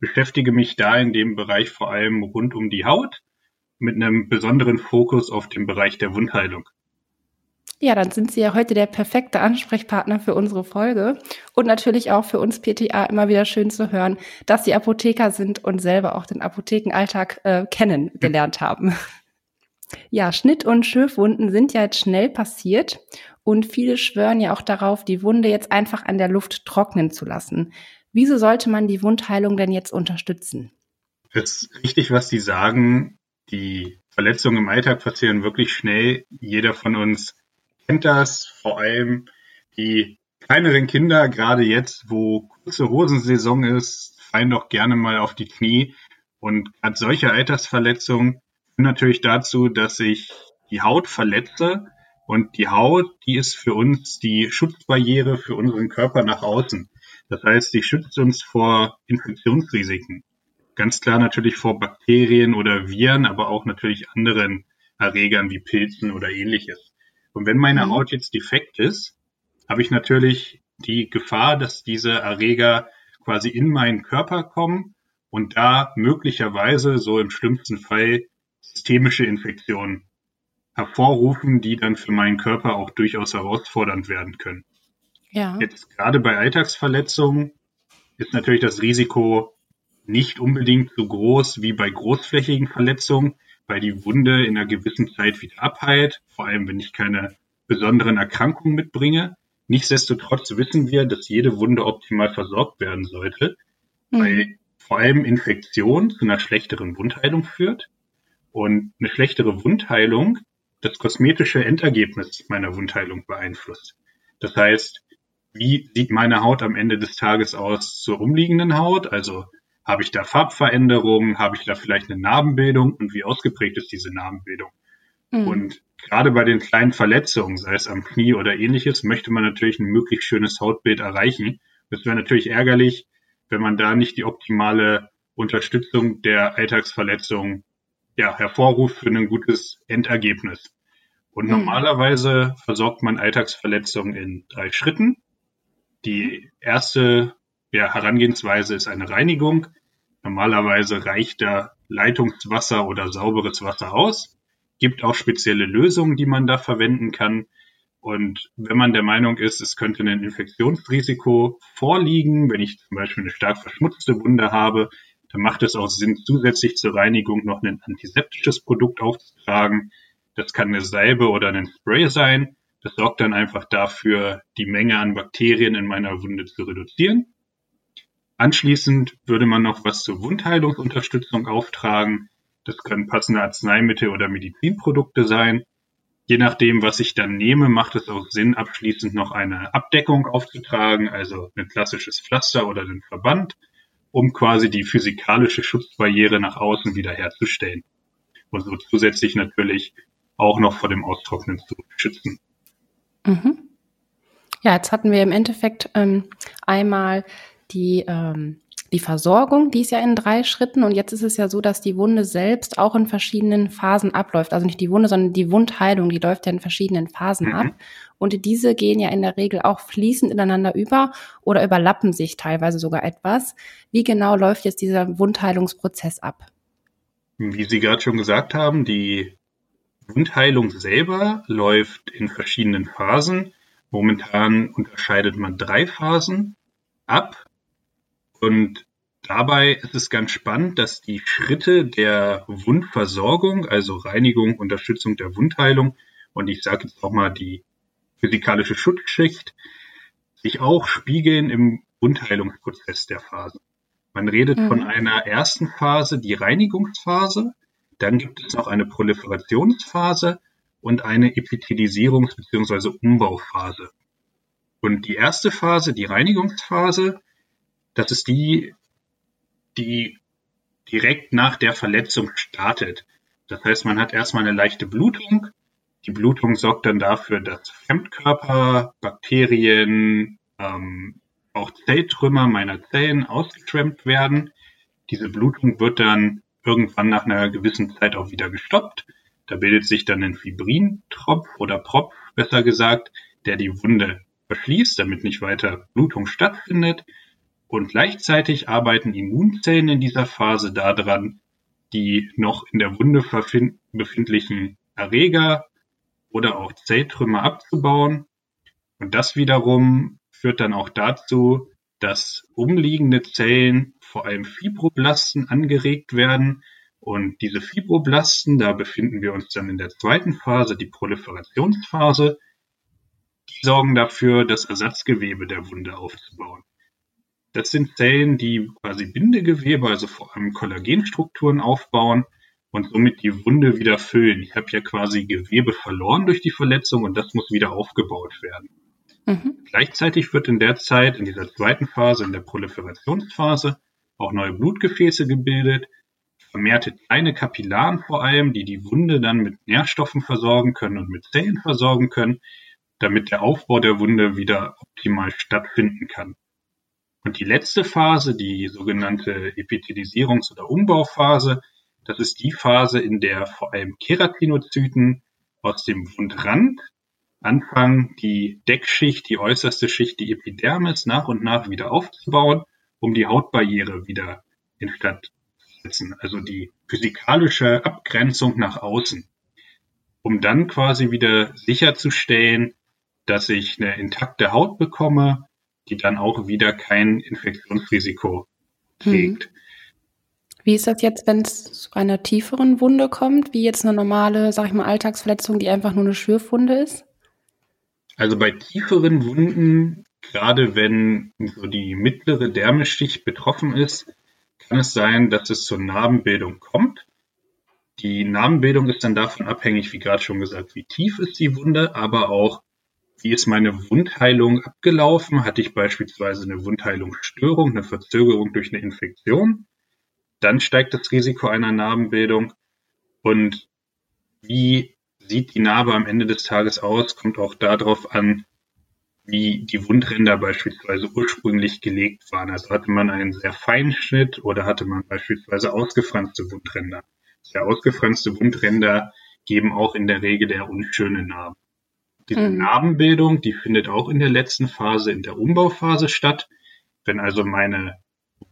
Beschäftige 0.00 0.50
mich 0.50 0.76
da 0.76 0.96
in 0.96 1.12
dem 1.12 1.36
Bereich 1.36 1.70
vor 1.70 1.90
allem 1.90 2.22
rund 2.22 2.54
um 2.54 2.70
die 2.70 2.84
Haut 2.84 3.20
mit 3.78 3.94
einem 3.94 4.28
besonderen 4.28 4.78
Fokus 4.78 5.30
auf 5.30 5.48
den 5.48 5.66
Bereich 5.66 5.98
der 5.98 6.14
Wundheilung. 6.14 6.68
Ja, 7.82 7.94
dann 7.94 8.10
sind 8.10 8.30
Sie 8.30 8.40
ja 8.40 8.52
heute 8.52 8.74
der 8.74 8.84
perfekte 8.84 9.40
Ansprechpartner 9.40 10.20
für 10.20 10.34
unsere 10.34 10.64
Folge 10.64 11.18
und 11.54 11.66
natürlich 11.66 12.10
auch 12.10 12.26
für 12.26 12.38
uns 12.38 12.60
PTA 12.60 13.04
immer 13.04 13.28
wieder 13.28 13.46
schön 13.46 13.70
zu 13.70 13.90
hören, 13.90 14.18
dass 14.44 14.64
Sie 14.66 14.74
Apotheker 14.74 15.30
sind 15.30 15.64
und 15.64 15.80
selber 15.80 16.14
auch 16.16 16.26
den 16.26 16.42
Apothekenalltag 16.42 17.40
äh, 17.44 17.64
kennengelernt 17.70 18.60
haben. 18.60 18.94
Ja, 20.10 20.32
Schnitt- 20.32 20.64
und 20.64 20.86
Schürfwunden 20.86 21.50
sind 21.50 21.72
ja 21.72 21.82
jetzt 21.82 21.98
schnell 21.98 22.28
passiert 22.28 23.00
und 23.42 23.66
viele 23.66 23.96
schwören 23.96 24.40
ja 24.40 24.52
auch 24.52 24.62
darauf, 24.62 25.04
die 25.04 25.22
Wunde 25.22 25.48
jetzt 25.48 25.72
einfach 25.72 26.04
an 26.04 26.18
der 26.18 26.28
Luft 26.28 26.64
trocknen 26.66 27.10
zu 27.10 27.24
lassen. 27.24 27.72
Wieso 28.12 28.38
sollte 28.38 28.70
man 28.70 28.88
die 28.88 29.02
Wundheilung 29.02 29.56
denn 29.56 29.72
jetzt 29.72 29.92
unterstützen? 29.92 30.72
Es 31.32 31.62
ist 31.62 31.82
richtig, 31.82 32.10
was 32.10 32.28
Sie 32.28 32.40
sagen. 32.40 33.18
Die 33.50 34.00
Verletzungen 34.10 34.58
im 34.58 34.68
Alltag 34.68 35.02
passieren 35.02 35.42
wirklich 35.42 35.72
schnell. 35.72 36.24
Jeder 36.28 36.74
von 36.74 36.96
uns 36.96 37.34
kennt 37.86 38.04
das, 38.04 38.46
vor 38.46 38.80
allem 38.80 39.26
die 39.76 40.18
kleineren 40.40 40.86
Kinder, 40.86 41.28
gerade 41.28 41.62
jetzt, 41.62 42.04
wo 42.08 42.48
kurze 42.64 42.88
Hosensaison 42.88 43.62
ist, 43.64 44.20
fallen 44.20 44.50
doch 44.50 44.68
gerne 44.68 44.96
mal 44.96 45.18
auf 45.18 45.34
die 45.34 45.46
Knie. 45.46 45.94
Und 46.40 46.70
gerade 46.80 46.96
solche 46.96 47.30
Altersverletzungen 47.30 48.40
natürlich 48.82 49.20
dazu, 49.20 49.68
dass 49.68 50.00
ich 50.00 50.32
die 50.70 50.82
Haut 50.82 51.08
verletze. 51.08 51.86
Und 52.26 52.56
die 52.58 52.68
Haut, 52.68 53.06
die 53.26 53.36
ist 53.36 53.56
für 53.56 53.74
uns 53.74 54.20
die 54.20 54.50
Schutzbarriere 54.50 55.36
für 55.36 55.56
unseren 55.56 55.88
Körper 55.88 56.22
nach 56.22 56.42
außen. 56.42 56.88
Das 57.28 57.42
heißt, 57.42 57.74
die 57.74 57.82
schützt 57.82 58.18
uns 58.18 58.42
vor 58.42 58.98
Infektionsrisiken. 59.06 60.22
Ganz 60.76 61.00
klar 61.00 61.18
natürlich 61.18 61.56
vor 61.56 61.80
Bakterien 61.80 62.54
oder 62.54 62.88
Viren, 62.88 63.26
aber 63.26 63.48
auch 63.48 63.64
natürlich 63.64 64.08
anderen 64.10 64.64
Erregern 64.98 65.50
wie 65.50 65.58
Pilzen 65.58 66.12
oder 66.12 66.30
ähnliches. 66.30 66.92
Und 67.32 67.46
wenn 67.46 67.58
meine 67.58 67.86
mhm. 67.86 67.90
Haut 67.90 68.12
jetzt 68.12 68.34
defekt 68.34 68.78
ist, 68.78 69.16
habe 69.68 69.82
ich 69.82 69.90
natürlich 69.90 70.60
die 70.78 71.10
Gefahr, 71.10 71.56
dass 71.56 71.82
diese 71.82 72.12
Erreger 72.12 72.88
quasi 73.24 73.48
in 73.48 73.68
meinen 73.68 74.02
Körper 74.02 74.44
kommen 74.44 74.94
und 75.30 75.56
da 75.56 75.92
möglicherweise 75.96 76.98
so 76.98 77.18
im 77.18 77.30
schlimmsten 77.30 77.78
Fall 77.78 78.22
systemische 78.60 79.24
Infektionen 79.24 80.04
hervorrufen, 80.74 81.60
die 81.60 81.76
dann 81.76 81.96
für 81.96 82.12
meinen 82.12 82.36
Körper 82.36 82.76
auch 82.76 82.90
durchaus 82.90 83.34
herausfordernd 83.34 84.08
werden 84.08 84.38
können. 84.38 84.64
Ja. 85.30 85.56
Jetzt 85.60 85.96
gerade 85.96 86.20
bei 86.20 86.36
Alltagsverletzungen 86.36 87.52
ist 88.16 88.32
natürlich 88.32 88.60
das 88.60 88.82
Risiko 88.82 89.54
nicht 90.06 90.40
unbedingt 90.40 90.90
so 90.96 91.06
groß 91.06 91.62
wie 91.62 91.72
bei 91.72 91.88
großflächigen 91.88 92.66
Verletzungen, 92.66 93.34
weil 93.66 93.80
die 93.80 94.04
Wunde 94.04 94.44
in 94.44 94.56
einer 94.56 94.66
gewissen 94.66 95.08
Zeit 95.08 95.40
wieder 95.42 95.62
abheilt, 95.62 96.22
vor 96.28 96.46
allem 96.46 96.66
wenn 96.66 96.80
ich 96.80 96.92
keine 96.92 97.36
besonderen 97.66 98.16
Erkrankungen 98.16 98.74
mitbringe. 98.74 99.36
Nichtsdestotrotz 99.68 100.50
wissen 100.56 100.90
wir, 100.90 101.04
dass 101.04 101.28
jede 101.28 101.56
Wunde 101.58 101.86
optimal 101.86 102.34
versorgt 102.34 102.80
werden 102.80 103.04
sollte, 103.04 103.56
mhm. 104.10 104.18
weil 104.18 104.58
vor 104.78 104.98
allem 104.98 105.24
Infektion 105.24 106.10
zu 106.10 106.24
einer 106.24 106.40
schlechteren 106.40 106.96
Wundheilung 106.96 107.44
führt 107.44 107.88
und 108.52 108.92
eine 109.00 109.10
schlechtere 109.10 109.64
Wundheilung 109.64 110.38
das 110.80 110.98
kosmetische 110.98 111.64
Endergebnis 111.64 112.46
meiner 112.48 112.74
Wundheilung 112.74 113.24
beeinflusst. 113.26 113.96
Das 114.40 114.56
heißt, 114.56 115.02
wie 115.52 115.90
sieht 115.94 116.10
meine 116.10 116.42
Haut 116.42 116.62
am 116.62 116.76
Ende 116.76 116.98
des 116.98 117.16
Tages 117.16 117.54
aus 117.54 118.00
zur 118.00 118.20
umliegenden 118.20 118.78
Haut? 118.78 119.12
Also 119.12 119.44
habe 119.84 120.02
ich 120.02 120.10
da 120.10 120.24
Farbveränderungen? 120.24 121.38
Habe 121.38 121.56
ich 121.56 121.64
da 121.64 121.74
vielleicht 121.74 122.10
eine 122.10 122.20
Narbenbildung? 122.20 122.94
Und 122.94 123.12
wie 123.12 123.24
ausgeprägt 123.24 123.76
ist 123.76 123.92
diese 123.92 124.14
Narbenbildung? 124.14 124.70
Mhm. 125.30 125.46
Und 125.46 125.82
gerade 125.98 126.30
bei 126.30 126.44
den 126.44 126.60
kleinen 126.60 126.92
Verletzungen, 126.92 127.56
sei 127.56 127.74
es 127.74 127.88
am 127.88 128.04
Knie 128.04 128.34
oder 128.34 128.56
ähnliches, 128.56 129.02
möchte 129.02 129.32
man 129.32 129.42
natürlich 129.42 129.80
ein 129.80 129.86
möglichst 129.86 130.26
schönes 130.26 130.60
Hautbild 130.60 131.00
erreichen. 131.00 131.60
Das 131.90 132.04
wäre 132.04 132.16
natürlich 132.16 132.50
ärgerlich, 132.50 133.06
wenn 133.48 133.60
man 133.60 133.76
da 133.76 133.94
nicht 133.94 134.16
die 134.16 134.24
optimale 134.24 135.10
Unterstützung 135.34 136.22
der 136.22 136.56
Alltagsverletzung 136.56 137.64
ja, 138.20 138.36
hervorruft 138.36 138.98
für 138.98 139.08
ein 139.08 139.28
gutes 139.28 139.80
Endergebnis. 139.88 140.74
Und 141.32 141.46
mhm. 141.46 141.52
normalerweise 141.52 142.54
versorgt 142.64 143.02
man 143.02 143.18
Alltagsverletzungen 143.18 144.14
in 144.14 144.44
drei 144.50 144.70
Schritten. 144.70 145.16
Die 146.04 146.50
erste 146.60 147.34
ja, 147.72 147.94
Herangehensweise 147.94 148.74
ist 148.74 148.88
eine 148.88 149.08
Reinigung. 149.08 149.68
Normalerweise 150.22 151.06
reicht 151.06 151.40
da 151.40 151.70
Leitungswasser 151.88 152.86
oder 152.86 153.10
sauberes 153.10 153.62
Wasser 153.62 153.94
aus. 153.94 154.38
Gibt 154.78 155.02
auch 155.02 155.14
spezielle 155.14 155.64
Lösungen, 155.64 156.16
die 156.16 156.26
man 156.26 156.46
da 156.46 156.58
verwenden 156.58 157.12
kann. 157.12 157.46
Und 158.00 158.50
wenn 158.56 158.76
man 158.76 158.92
der 158.92 159.02
Meinung 159.02 159.38
ist, 159.38 159.62
es 159.62 159.76
könnte 159.76 160.02
ein 160.02 160.22
Infektionsrisiko 160.22 161.58
vorliegen, 161.74 162.50
wenn 162.50 162.60
ich 162.60 162.78
zum 162.78 162.96
Beispiel 162.96 163.24
eine 163.24 163.30
stark 163.30 163.58
verschmutzte 163.58 164.14
Wunde 164.14 164.52
habe, 164.52 164.90
dann 165.32 165.42
macht 165.42 165.62
es 165.62 165.76
auch 165.76 165.88
Sinn, 165.88 166.16
zusätzlich 166.16 166.76
zur 166.76 166.94
Reinigung 166.94 167.44
noch 167.44 167.62
ein 167.62 167.80
antiseptisches 167.84 168.60
Produkt 168.60 169.00
aufzutragen. 169.00 169.92
Das 170.34 170.52
kann 170.52 170.68
eine 170.68 170.80
Salbe 170.80 171.28
oder 171.28 171.48
ein 171.48 171.66
Spray 171.66 172.08
sein. 172.08 172.56
Das 172.82 172.94
sorgt 172.94 173.20
dann 173.20 173.32
einfach 173.32 173.64
dafür, 173.64 174.42
die 174.56 174.66
Menge 174.66 174.98
an 174.98 175.14
Bakterien 175.14 175.74
in 175.74 175.86
meiner 175.86 176.22
Wunde 176.22 176.46
zu 176.46 176.64
reduzieren. 176.64 177.34
Anschließend 178.38 179.18
würde 179.26 179.46
man 179.46 179.62
noch 179.62 179.84
was 179.84 180.02
zur 180.02 180.22
Wundheilungsunterstützung 180.22 181.46
auftragen. 181.46 182.30
Das 182.64 182.78
können 182.78 183.06
passende 183.06 183.42
Arzneimittel 183.42 184.08
oder 184.08 184.28
Medizinprodukte 184.28 185.24
sein. 185.24 185.62
Je 186.26 186.38
nachdem, 186.38 186.80
was 186.80 187.00
ich 187.00 187.14
dann 187.14 187.36
nehme, 187.36 187.68
macht 187.68 187.96
es 187.96 188.08
auch 188.08 188.26
Sinn, 188.30 188.54
abschließend 188.54 189.14
noch 189.14 189.32
eine 189.32 189.74
Abdeckung 189.74 190.26
aufzutragen, 190.26 191.08
also 191.08 191.50
ein 191.56 191.68
klassisches 191.68 192.20
Pflaster 192.20 192.66
oder 192.66 192.82
einen 192.82 193.02
Verband, 193.02 193.56
um 194.12 194.32
quasi 194.32 194.70
die 194.70 194.84
physikalische 194.84 195.62
Schutzbarriere 195.62 196.40
nach 196.40 196.56
außen 196.56 196.94
wiederherzustellen. 196.94 197.84
Und 198.50 198.62
so 198.62 198.76
zusätzlich 198.76 199.36
natürlich 199.36 199.94
auch 200.36 200.58
noch 200.58 200.74
vor 200.74 200.88
dem 200.88 201.04
Austrocknen 201.04 201.58
zu 201.58 201.76
schützen. 201.96 202.40
Mhm. 203.24 203.68
Ja, 204.62 204.74
jetzt 204.74 204.92
hatten 204.92 205.12
wir 205.12 205.22
im 205.22 205.32
Endeffekt 205.32 205.90
ähm, 205.94 206.24
einmal 206.66 207.24
die, 207.70 208.04
ähm, 208.06 208.60
die 208.92 208.98
Versorgung, 208.98 209.70
die 209.70 209.82
ist 209.82 209.92
ja 209.92 210.00
in 210.00 210.16
drei 210.16 210.42
Schritten 210.42 210.82
und 210.82 210.92
jetzt 210.92 211.12
ist 211.12 211.22
es 211.22 211.36
ja 211.36 211.48
so, 211.48 211.60
dass 211.60 211.80
die 211.80 211.96
Wunde 211.96 212.24
selbst 212.24 212.78
auch 212.78 212.96
in 212.96 213.06
verschiedenen 213.06 213.70
Phasen 213.70 214.14
abläuft. 214.14 214.52
Also 214.52 214.66
nicht 214.66 214.80
die 214.80 214.90
Wunde, 214.90 215.08
sondern 215.08 215.32
die 215.32 215.52
Wundheilung, 215.52 216.10
die 216.10 216.18
läuft 216.18 216.46
ja 216.46 216.52
in 216.52 216.58
verschiedenen 216.58 217.08
Phasen 217.08 217.48
mhm. 217.48 217.54
ab. 217.54 217.66
Und 218.18 218.44
diese 218.44 218.74
gehen 218.74 218.98
ja 218.98 219.10
in 219.10 219.22
der 219.22 219.36
Regel 219.36 219.60
auch 219.62 219.78
fließend 219.80 220.32
ineinander 220.32 220.74
über 220.74 221.12
oder 221.42 221.62
überlappen 221.62 222.12
sich 222.12 222.36
teilweise 222.36 222.80
sogar 222.80 223.04
etwas. 223.04 223.54
Wie 223.92 224.02
genau 224.02 224.34
läuft 224.34 224.64
jetzt 224.64 224.80
dieser 224.80 225.18
Wundheilungsprozess 225.20 226.18
ab? 226.18 226.46
Wie 227.38 227.64
Sie 227.64 227.80
gerade 227.80 228.02
schon 228.02 228.16
gesagt 228.16 228.54
haben, 228.54 228.84
die 228.84 229.36
Wundheilung 230.08 230.70
selber 230.70 231.44
läuft 231.46 232.10
in 232.10 232.28
verschiedenen 232.28 232.86
Phasen. 232.86 233.54
Momentan 233.90 234.70
unterscheidet 234.70 235.36
man 235.36 235.56
drei 235.56 235.86
Phasen 235.86 236.56
ab. 237.06 237.46
Und 238.40 238.86
dabei 239.22 239.74
ist 239.74 239.94
es 239.94 240.10
ganz 240.10 240.30
spannend, 240.30 240.78
dass 240.78 241.00
die 241.00 241.20
Schritte 241.24 241.84
der 241.84 242.44
Wundversorgung, 242.48 243.68
also 243.68 243.96
Reinigung, 243.96 244.56
Unterstützung 244.58 245.16
der 245.16 245.36
Wundheilung 245.36 245.96
und 246.32 246.48
ich 246.48 246.62
sage 246.62 246.84
jetzt 246.84 247.02
auch 247.02 247.12
mal 247.12 247.30
die 247.30 247.64
physikalische 248.18 248.74
Schutzschicht, 248.74 249.54
sich 250.36 250.60
auch 250.60 250.86
spiegeln 250.86 251.50
im 251.50 251.82
Wundheilungsprozess 252.00 253.06
der 253.06 253.20
Phase. 253.20 253.60
Man 254.14 254.28
redet 254.28 254.58
mhm. 254.58 254.68
von 254.68 254.82
einer 254.82 255.26
ersten 255.26 255.68
Phase, 255.68 256.18
die 256.18 256.34
Reinigungsphase, 256.34 257.52
dann 257.98 258.18
gibt 258.18 258.42
es 258.44 258.54
noch 258.54 258.66
eine 258.66 258.86
Proliferationsphase 258.86 260.40
und 260.80 261.04
eine 261.04 261.34
Epithelisierungs- 261.34 262.36
bzw. 262.36 262.96
Umbauphase. 263.02 263.90
Und 264.80 265.06
die 265.06 265.14
erste 265.14 265.50
Phase, 265.50 265.92
die 265.92 266.06
Reinigungsphase, 266.06 267.20
das 268.00 268.10
ist 268.10 268.28
die, 268.28 268.74
die 269.76 270.18
direkt 270.90 271.32
nach 271.32 271.56
der 271.56 271.74
Verletzung 271.74 272.30
startet. 272.34 273.04
Das 273.46 273.62
heißt, 273.62 273.84
man 273.84 274.00
hat 274.00 274.14
erstmal 274.14 274.44
eine 274.44 274.56
leichte 274.56 274.86
Blutung. 274.86 275.48
Die 276.06 276.12
Blutung 276.12 276.54
sorgt 276.54 276.86
dann 276.86 276.98
dafür, 276.98 277.40
dass 277.40 277.68
Fremdkörper, 277.68 278.94
Bakterien, 279.00 280.38
ähm, 280.58 281.20
auch 281.52 281.70
Zelltrümmer 281.72 282.46
meiner 282.46 282.82
Zellen 282.82 283.26
ausgeschwemmt 283.26 284.06
werden. 284.06 284.50
Diese 285.10 285.28
Blutung 285.28 285.78
wird 285.78 286.00
dann 286.00 286.42
irgendwann 286.64 287.10
nach 287.10 287.26
einer 287.26 287.50
gewissen 287.50 287.90
Zeit 287.90 288.16
auch 288.16 288.30
wieder 288.30 288.48
gestoppt. 288.48 289.06
Da 289.46 289.56
bildet 289.56 289.84
sich 289.84 290.06
dann 290.06 290.22
ein 290.22 290.36
Fibrintropf 290.36 291.48
oder 291.58 291.78
Propf 291.78 292.14
besser 292.34 292.62
gesagt, 292.62 293.12
der 293.44 293.56
die 293.56 293.82
Wunde 293.82 294.20
verschließt, 294.46 294.98
damit 294.98 295.22
nicht 295.22 295.42
weiter 295.42 295.88
Blutung 295.92 296.26
stattfindet. 296.26 297.04
Und 297.70 297.86
gleichzeitig 297.86 298.68
arbeiten 298.68 299.14
Immunzellen 299.14 299.88
in 299.88 300.00
dieser 300.00 300.26
Phase 300.26 300.72
daran, 300.72 301.40
die 301.92 302.28
noch 302.34 302.64
in 302.72 302.80
der 302.80 302.98
Wunde 302.98 303.24
befindlichen 303.92 304.76
Erreger 304.96 305.66
oder 306.30 306.58
auch 306.58 306.72
Zelltrümmer 306.72 307.44
abzubauen. 307.44 308.26
Und 308.98 309.14
das 309.14 309.36
wiederum 309.36 310.18
führt 310.32 310.58
dann 310.58 310.72
auch 310.72 310.88
dazu, 310.88 311.70
dass 312.00 312.42
umliegende 312.56 313.22
Zellen, 313.22 313.94
vor 314.00 314.26
allem 314.26 314.44
Fibroblasten, 314.44 315.48
angeregt 315.48 316.14
werden. 316.16 316.64
Und 316.98 317.40
diese 317.40 317.60
Fibroblasten, 317.60 318.58
da 318.58 318.72
befinden 318.72 319.22
wir 319.22 319.32
uns 319.32 319.48
dann 319.48 319.70
in 319.70 319.78
der 319.78 319.90
zweiten 319.90 320.32
Phase, 320.32 320.76
die 320.76 320.86
Proliferationsphase, 320.86 322.36
die 323.48 323.60
sorgen 323.62 323.94
dafür, 323.94 324.44
das 324.44 324.64
Ersatzgewebe 324.64 325.46
der 325.46 325.70
Wunde 325.70 325.96
aufzubauen. 325.96 326.64
Das 327.52 327.70
sind 327.70 327.96
Zellen, 327.96 328.38
die 328.38 328.70
quasi 328.82 329.10
Bindegewebe, 329.10 329.88
also 329.88 330.06
vor 330.06 330.36
allem 330.36 330.52
Kollagenstrukturen 330.52 331.60
aufbauen 331.60 332.24
und 332.70 332.90
somit 332.90 333.22
die 333.22 333.44
Wunde 333.44 333.78
wieder 333.78 333.98
füllen. 333.98 334.42
Ich 334.42 334.54
habe 334.54 334.66
ja 334.70 334.80
quasi 334.80 335.26
Gewebe 335.26 335.72
verloren 335.72 336.26
durch 336.26 336.40
die 336.40 336.52
Verletzung 336.52 337.02
und 337.02 337.16
das 337.16 337.34
muss 337.34 337.50
wieder 337.50 337.72
aufgebaut 337.72 338.40
werden. 338.42 338.68
Mhm. 339.26 339.64
Gleichzeitig 339.64 340.32
wird 340.32 340.48
in 340.48 340.60
der 340.60 340.76
Zeit, 340.76 341.18
in 341.18 341.24
dieser 341.24 341.52
zweiten 341.52 341.86
Phase, 341.86 342.24
in 342.24 342.32
der 342.32 342.40
Proliferationsphase, 342.40 343.78
auch 344.18 344.32
neue 344.32 344.52
Blutgefäße 344.52 345.26
gebildet, 345.26 345.86
vermehrte 346.50 346.94
kleine 347.06 347.34
Kapillaren 347.34 348.00
vor 348.06 348.22
allem, 348.22 348.52
die 348.52 348.64
die 348.64 348.84
Wunde 348.84 349.20
dann 349.20 349.38
mit 349.38 349.54
Nährstoffen 349.66 350.20
versorgen 350.20 350.74
können 350.74 350.98
und 350.98 351.08
mit 351.08 351.24
Zellen 351.32 351.58
versorgen 351.62 352.10
können, 352.10 352.40
damit 352.98 353.30
der 353.30 353.42
Aufbau 353.42 353.80
der 353.80 353.98
Wunde 353.98 354.36
wieder 354.36 354.76
optimal 354.80 355.30
stattfinden 355.36 356.06
kann. 356.08 356.34
Und 357.22 357.38
die 357.38 357.44
letzte 357.44 357.84
Phase, 357.84 358.34
die 358.34 358.68
sogenannte 358.68 359.52
Epithelisierungs- 359.56 360.52
oder 360.52 360.70
Umbauphase, 360.70 361.60
das 362.04 362.18
ist 362.18 362.42
die 362.42 362.52
Phase, 362.52 362.98
in 363.00 363.20
der 363.20 363.46
vor 363.46 363.74
allem 363.74 363.96
Keratinozyten 363.98 365.22
aus 365.62 365.84
dem 365.84 366.06
Wundrand 366.16 366.80
anfangen, 367.42 368.16
die 368.20 368.62
Deckschicht, 368.68 369.28
die 369.28 369.38
äußerste 369.38 369.88
Schicht, 369.88 370.20
die 370.20 370.32
Epidermis 370.32 371.06
nach 371.06 371.28
und 371.28 371.42
nach 371.42 371.68
wieder 371.68 371.90
aufzubauen, 371.90 372.62
um 373.00 373.14
die 373.14 373.26
Hautbarriere 373.26 374.06
wieder 374.06 374.42
instand 374.78 375.32
zu 375.58 375.80
setzen, 375.82 376.14
also 376.20 376.40
die 376.40 376.72
physikalische 376.88 377.84
Abgrenzung 377.84 378.58
nach 378.58 378.78
außen, 378.78 379.28
um 380.22 380.40
dann 380.40 380.68
quasi 380.68 381.10
wieder 381.10 381.52
sicherzustellen, 381.56 382.74
dass 383.26 383.48
ich 383.48 383.80
eine 383.80 383.96
intakte 383.96 384.52
Haut 384.52 384.78
bekomme, 384.78 385.46
die 385.88 385.96
dann 385.96 386.18
auch 386.18 386.46
wieder 386.46 386.72
kein 386.72 387.20
Infektionsrisiko 387.20 388.46
trägt. 388.98 389.44
Hm. 389.44 389.50
Wie 390.62 390.74
ist 390.74 390.86
das 390.86 391.00
jetzt, 391.02 391.26
wenn 391.26 391.40
es 391.40 391.72
zu 391.72 391.92
einer 391.92 392.22
tieferen 392.22 392.80
Wunde 392.80 393.08
kommt, 393.08 393.54
wie 393.54 393.62
jetzt 393.62 393.84
eine 393.84 393.94
normale, 393.94 394.52
sag 394.52 394.66
ich 394.66 394.72
mal, 394.72 394.84
Alltagsverletzung, 394.84 395.58
die 395.58 395.68
einfach 395.68 395.94
nur 395.94 396.04
eine 396.04 396.14
Schürfwunde 396.14 396.74
ist? 396.74 397.04
Also 398.16 398.38
bei 398.38 398.50
tieferen 398.50 399.24
Wunden, 399.24 400.04
gerade 400.20 400.74
wenn 400.74 401.32
so 401.38 401.66
die 401.66 401.94
mittlere 401.94 402.50
Dermeschicht 402.50 403.24
betroffen 403.24 403.74
ist, 403.74 404.12
kann 404.58 404.78
es 404.78 404.92
sein, 404.92 405.30
dass 405.30 405.48
es 405.48 405.64
zur 405.64 405.78
Narbenbildung 405.78 406.60
kommt. 406.60 407.06
Die 408.00 408.24
Narbenbildung 408.24 408.88
ist 408.88 409.04
dann 409.04 409.14
davon 409.14 409.46
abhängig, 409.46 409.92
wie 409.92 409.98
gerade 409.98 410.22
schon 410.22 410.38
gesagt, 410.38 410.74
wie 410.74 410.84
tief 410.84 411.18
ist 411.18 411.38
die 411.38 411.56
Wunde, 411.56 411.94
aber 411.94 412.28
auch 412.28 412.62
wie 413.22 413.32
ist 413.32 413.46
meine 413.46 413.90
Wundheilung 413.90 414.62
abgelaufen? 414.62 415.44
Hatte 415.44 415.60
ich 415.60 415.74
beispielsweise 415.74 416.44
eine 416.44 416.64
Wundheilungsstörung, 416.64 417.70
eine 417.70 417.82
Verzögerung 417.82 418.52
durch 418.52 418.72
eine 418.72 418.82
Infektion? 418.82 419.66
Dann 420.40 420.60
steigt 420.60 420.94
das 420.94 421.12
Risiko 421.12 421.48
einer 421.48 421.72
Narbenbildung. 421.72 422.52
Und 423.22 423.68
wie 424.42 424.96
sieht 425.18 425.54
die 425.54 425.60
Narbe 425.60 425.94
am 425.94 426.06
Ende 426.06 426.26
des 426.26 426.42
Tages 426.42 426.78
aus, 426.78 427.14
kommt 427.16 427.38
auch 427.38 427.54
darauf 427.54 428.12
an, 428.12 428.44
wie 429.24 429.64
die 429.66 429.86
Wundränder 429.88 430.38
beispielsweise 430.38 431.08
ursprünglich 431.14 431.80
gelegt 431.80 432.24
waren. 432.32 432.50
Also 432.50 432.70
hatte 432.70 432.90
man 432.90 433.10
einen 433.10 433.32
sehr 433.32 433.52
feinen 433.52 433.92
Schnitt 433.92 434.42
oder 434.42 434.64
hatte 434.64 434.86
man 434.86 435.06
beispielsweise 435.06 435.72
ausgefranste 435.72 436.50
Wundränder. 436.50 437.02
Sehr 437.42 437.66
ausgefranste 437.66 438.38
Wundränder 438.38 439.12
geben 439.46 439.72
auch 439.72 439.94
in 439.94 440.06
der 440.06 440.22
Regel 440.22 440.48
der 440.48 440.68
unschöne 440.68 441.26
Narben. 441.26 441.56
Diese 442.30 442.48
mhm. 442.48 442.58
Narbenbildung, 442.58 443.40
die 443.40 443.52
findet 443.52 443.88
auch 443.88 444.08
in 444.08 444.20
der 444.20 444.28
letzten 444.28 444.68
Phase, 444.68 445.10
in 445.10 445.22
der 445.22 445.36
Umbauphase 445.36 446.08
statt. 446.08 446.48
Wenn 447.04 447.18
also 447.18 447.44
meine 447.44 447.96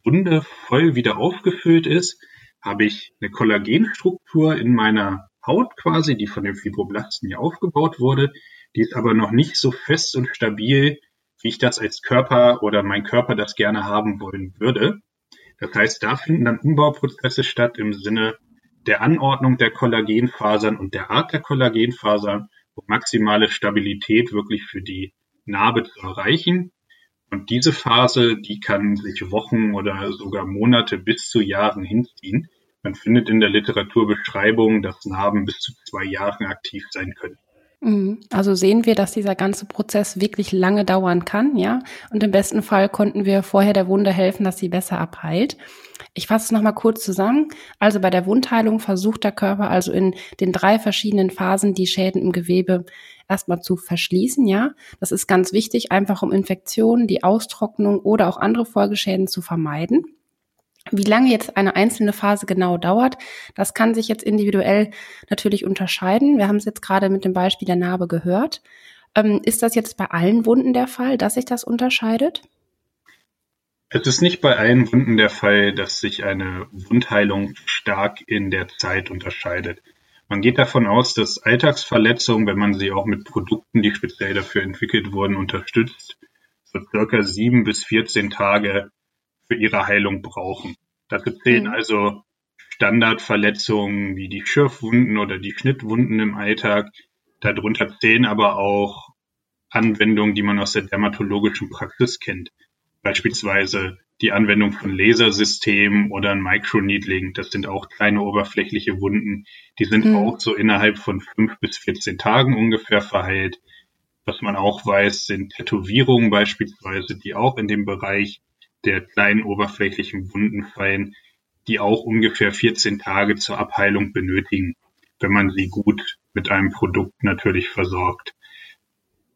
Wunde 0.05 0.43
voll 0.43 0.97
wieder 0.97 1.17
aufgefüllt 1.17 1.87
ist, 1.87 2.21
habe 2.61 2.85
ich 2.85 3.15
eine 3.21 3.31
Kollagenstruktur 3.31 4.57
in 4.57 4.75
meiner 4.75 5.29
Haut 5.47 5.77
quasi, 5.77 6.17
die 6.17 6.27
von 6.27 6.43
den 6.43 6.57
Fibroblasten 6.57 7.29
hier 7.29 7.39
aufgebaut 7.39 8.01
wurde. 8.01 8.33
Die 8.75 8.81
ist 8.81 8.95
aber 8.95 9.15
noch 9.15 9.31
nicht 9.31 9.57
so 9.57 9.71
fest 9.71 10.17
und 10.17 10.29
stabil, 10.33 10.99
wie 11.41 11.49
ich 11.49 11.59
das 11.59 11.79
als 11.79 12.03
Körper 12.03 12.65
oder 12.65 12.83
mein 12.83 13.05
Körper 13.05 13.37
das 13.37 13.55
gerne 13.55 13.85
haben 13.85 14.21
wollen 14.21 14.55
würde. 14.59 14.99
Das 15.59 15.73
heißt, 15.73 16.03
da 16.03 16.17
finden 16.17 16.47
dann 16.47 16.59
Umbauprozesse 16.59 17.45
statt 17.45 17.79
im 17.79 17.93
Sinne 17.93 18.37
der 18.87 19.03
Anordnung 19.03 19.57
der 19.57 19.71
Kollagenfasern 19.71 20.77
und 20.77 20.95
der 20.95 21.11
Art 21.11 21.33
der 21.33 21.41
Kollagenfasern 21.41 22.49
maximale 22.87 23.49
Stabilität 23.49 24.33
wirklich 24.33 24.65
für 24.65 24.83
die 24.83 25.13
Narbe 25.45 25.85
zu 25.85 26.01
erreichen. 26.01 26.73
Und 27.31 27.51
diese 27.51 27.73
Phase, 27.73 28.37
die 28.37 28.61
kann 28.61 28.97
sich 28.97 29.31
Wochen 29.31 29.75
oder 29.75 30.13
sogar 30.13 30.47
Monate 30.47 30.99
bis 30.99 31.29
zu 31.29 31.41
Jahren 31.41 31.85
hinziehen. 31.85 32.49
Man 32.83 32.95
findet 32.95 33.29
in 33.29 33.41
der 33.41 33.51
Literatur 33.51 34.07
Beschreibungen, 34.07 34.83
dass 34.83 35.05
Narben 35.05 35.45
bis 35.45 35.59
zu 35.59 35.73
zwei 35.85 36.05
Jahren 36.05 36.47
aktiv 36.47 36.85
sein 36.91 37.15
können. 37.15 37.39
Mhm. 37.81 38.21
Also 38.31 38.55
sehen 38.55 38.87
wir, 38.87 38.95
dass 38.97 39.13
dieser 39.13 39.37
ganze 39.37 39.65
Prozess 39.65 40.21
wirklich 40.21 40.51
lange 40.51 40.85
dauern 40.85 41.25
kann, 41.25 41.57
ja. 41.57 41.81
Und 42.11 42.23
im 42.25 42.33
besten 42.33 42.63
Fall 42.63 42.89
konnten 42.89 43.25
wir 43.25 43.43
vorher 43.45 43.73
der 43.73 43.87
Wunde 43.87 44.13
helfen, 44.13 44.43
dass 44.45 44.59
sie 44.59 44.69
besser 44.69 44.99
abheilt. 44.99 45.57
Ich 46.15 46.27
fasse 46.27 46.47
es 46.47 46.53
nochmal 46.53 46.75
kurz 46.75 47.05
zusammen. 47.05 47.49
Also 47.79 48.01
bei 48.01 48.11
der 48.11 48.27
Wundheilung 48.27 48.81
versucht 48.81 49.23
der 49.23 49.33
Körper 49.33 49.71
also 49.71 49.93
in 49.93 50.15
den 50.41 50.53
drei 50.53 50.79
verschiedenen 50.81 51.31
Phasen 51.31 51.75
die 51.75 51.87
Schäden 51.87 52.21
im 52.21 52.33
Gewebe 52.33 52.85
erstmal 53.29 53.61
zu 53.61 53.77
verschließen, 53.77 54.47
ja. 54.47 54.73
Das 54.99 55.13
ist 55.13 55.29
ganz 55.29 55.53
wichtig, 55.53 55.93
einfach 55.93 56.23
um 56.23 56.33
Infektionen, 56.33 57.07
die 57.07 57.23
Austrocknung 57.23 58.01
oder 58.01 58.29
auch 58.29 58.39
andere 58.39 58.67
Folgeschäden 58.67 59.29
zu 59.29 59.41
vermeiden. 59.41 60.18
Wie 60.91 61.05
lange 61.05 61.31
jetzt 61.31 61.57
eine 61.57 61.77
einzelne 61.77 62.13
Phase 62.13 62.47
genau 62.47 62.77
dauert, 62.77 63.19
das 63.55 63.75
kann 63.75 63.95
sich 63.95 64.09
jetzt 64.09 64.23
individuell 64.23 64.91
natürlich 65.31 65.65
unterscheiden. 65.65 66.39
Wir 66.39 66.49
haben 66.49 66.57
es 66.57 66.65
jetzt 66.65 66.83
gerade 66.83 67.11
mit 67.11 67.25
dem 67.25 67.33
Beispiel 67.33 67.67
der 67.67 67.77
Narbe 67.77 68.09
gehört. 68.09 68.63
Ähm, 69.15 69.41
ist 69.45 69.63
das 69.63 69.75
jetzt 69.75 69.97
bei 69.97 70.07
allen 70.07 70.47
Wunden 70.47 70.73
der 70.73 70.87
Fall, 70.87 71.19
dass 71.19 71.35
sich 71.35 71.45
das 71.45 71.65
unterscheidet? 71.65 72.43
Es 73.91 74.07
ist 74.07 74.21
nicht 74.21 74.43
bei 74.43 74.57
allen 74.57 74.93
Wunden 74.93 75.17
der 75.17 75.31
Fall, 75.31 75.73
dass 75.73 76.01
sich 76.01 76.25
eine 76.25 76.67
Wundheilung 76.73 77.55
stark 77.65 78.19
in 78.27 78.51
der 78.51 78.69
Zeit 78.69 79.11
unterscheidet. 79.11 79.83
Man 80.29 80.43
geht 80.43 80.59
davon 80.59 80.87
aus, 80.87 81.15
dass 81.15 81.39
Alltagsverletzungen, 81.39 82.47
wenn 82.47 82.59
man 82.59 82.75
sie 82.75 82.93
auch 82.93 83.07
mit 83.07 83.25
Produkten, 83.25 83.81
die 83.81 83.95
speziell 83.95 84.35
dafür 84.35 84.63
entwickelt 84.63 85.13
wurden, 85.13 85.37
unterstützt, 85.37 86.19
so 86.65 86.81
circa 86.91 87.23
sieben 87.23 87.65
bis 87.65 87.83
14 87.85 88.29
Tage 88.29 88.91
für 89.49 89.57
ihre 89.57 89.87
Heilung 89.87 90.23
brauchen. 90.23 90.77
Dazu 91.09 91.31
zählen 91.33 91.65
mhm. 91.65 91.73
also 91.73 92.23
Standardverletzungen 92.71 94.17
wie 94.17 94.29
die 94.29 94.47
Schürfwunden 94.47 95.19
oder 95.19 95.39
die 95.39 95.53
Schnittwunden 95.53 96.21
im 96.21 96.37
Alltag. 96.37 96.91
Darunter 97.41 97.99
zählen 97.99 98.25
aber 98.25 98.57
auch 98.57 99.09
Anwendungen, 99.71 100.35
die 100.35 100.43
man 100.43 100.59
aus 100.59 100.73
der 100.73 100.83
dermatologischen 100.83 101.71
Praxis 101.71 102.21
kennt. 102.21 102.51
Beispielsweise 103.03 103.99
die 104.21 104.33
Anwendung 104.33 104.73
von 104.73 104.97
Lasersystemen 104.97 106.11
oder 106.11 106.33
ein 106.33 106.43
Microneedling. 106.43 107.33
Das 107.35 107.51
sind 107.51 107.67
auch 107.67 107.89
kleine 107.89 108.23
oberflächliche 108.23 109.01
Wunden. 109.01 109.45
Die 109.79 109.85
sind 109.85 110.05
mhm. 110.05 110.17
auch 110.17 110.41
so 110.41 110.55
innerhalb 110.55 110.99
von 110.99 111.21
fünf 111.21 111.59
bis 111.61 111.79
14 111.79 112.19
Tagen 112.19 112.57
ungefähr 112.57 113.01
verheilt. 113.01 113.61
Was 114.25 114.43
man 114.43 114.57
auch 114.57 114.85
weiß, 114.85 115.27
sind 115.27 115.55
Tätowierungen 115.55 116.31
beispielsweise, 116.31 117.17
die 117.17 117.35
auch 117.35 117.57
in 117.57 117.69
dem 117.69 117.85
Bereich 117.85 118.43
der 118.89 119.03
kleinen 119.03 119.43
oberflächlichen 119.43 120.33
Wunden 120.33 120.65
fallen, 120.65 121.15
die 121.67 121.79
auch 121.79 122.03
ungefähr 122.03 122.53
14 122.53 122.99
Tage 122.99 123.37
zur 123.37 123.59
Abheilung 123.59 124.13
benötigen, 124.13 124.75
wenn 125.21 125.31
man 125.31 125.51
sie 125.51 125.69
gut 125.69 126.17
mit 126.33 126.51
einem 126.51 126.71
Produkt 126.71 127.23
natürlich 127.23 127.69
versorgt. 127.69 128.35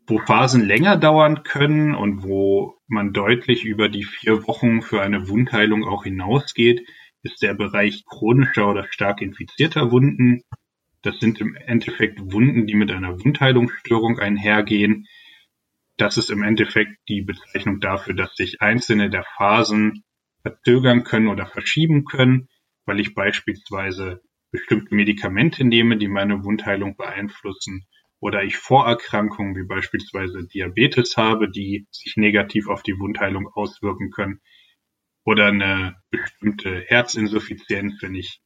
Wo 0.06 0.18
Phasen 0.18 0.64
länger 0.64 0.96
dauern 0.96 1.42
können 1.42 1.94
und 1.94 2.22
wo 2.22 2.78
man 2.88 3.12
deutlich 3.12 3.64
über 3.64 3.88
die 3.88 4.04
vier 4.04 4.46
Wochen 4.46 4.80
für 4.80 5.02
eine 5.02 5.28
Wundheilung 5.28 5.84
auch 5.84 6.04
hinausgeht, 6.04 6.86
ist 7.22 7.42
der 7.42 7.54
Bereich 7.54 8.04
chronischer 8.06 8.68
oder 8.70 8.86
stark 8.90 9.20
infizierter 9.20 9.92
Wunden. 9.92 10.42
Das 11.02 11.18
sind 11.20 11.40
im 11.40 11.54
Endeffekt 11.54 12.32
Wunden, 12.32 12.66
die 12.66 12.74
mit 12.74 12.90
einer 12.90 13.22
Wundheilungsstörung 13.22 14.18
einhergehen. 14.18 15.06
Das 15.96 16.16
ist 16.16 16.30
im 16.30 16.42
Endeffekt 16.42 16.96
die 17.08 17.22
Bezeichnung 17.22 17.80
dafür, 17.80 18.14
dass 18.14 18.34
sich 18.34 18.60
einzelne 18.60 19.10
der 19.10 19.24
Phasen 19.36 20.04
verzögern 20.42 21.04
können 21.04 21.28
oder 21.28 21.46
verschieben 21.46 22.04
können, 22.04 22.48
weil 22.84 23.00
ich 23.00 23.14
beispielsweise 23.14 24.20
bestimmte 24.50 24.94
Medikamente 24.94 25.64
nehme, 25.64 25.96
die 25.96 26.08
meine 26.08 26.44
Wundheilung 26.44 26.96
beeinflussen 26.96 27.86
oder 28.20 28.44
ich 28.44 28.56
Vorerkrankungen 28.56 29.56
wie 29.56 29.66
beispielsweise 29.66 30.46
Diabetes 30.46 31.16
habe, 31.16 31.50
die 31.50 31.86
sich 31.90 32.16
negativ 32.16 32.68
auf 32.68 32.82
die 32.82 32.98
Wundheilung 32.98 33.48
auswirken 33.48 34.10
können 34.10 34.40
oder 35.24 35.46
eine 35.46 35.96
bestimmte 36.10 36.84
Herzinsuffizienz, 36.86 38.00
wenn 38.00 38.14
ich 38.14 38.40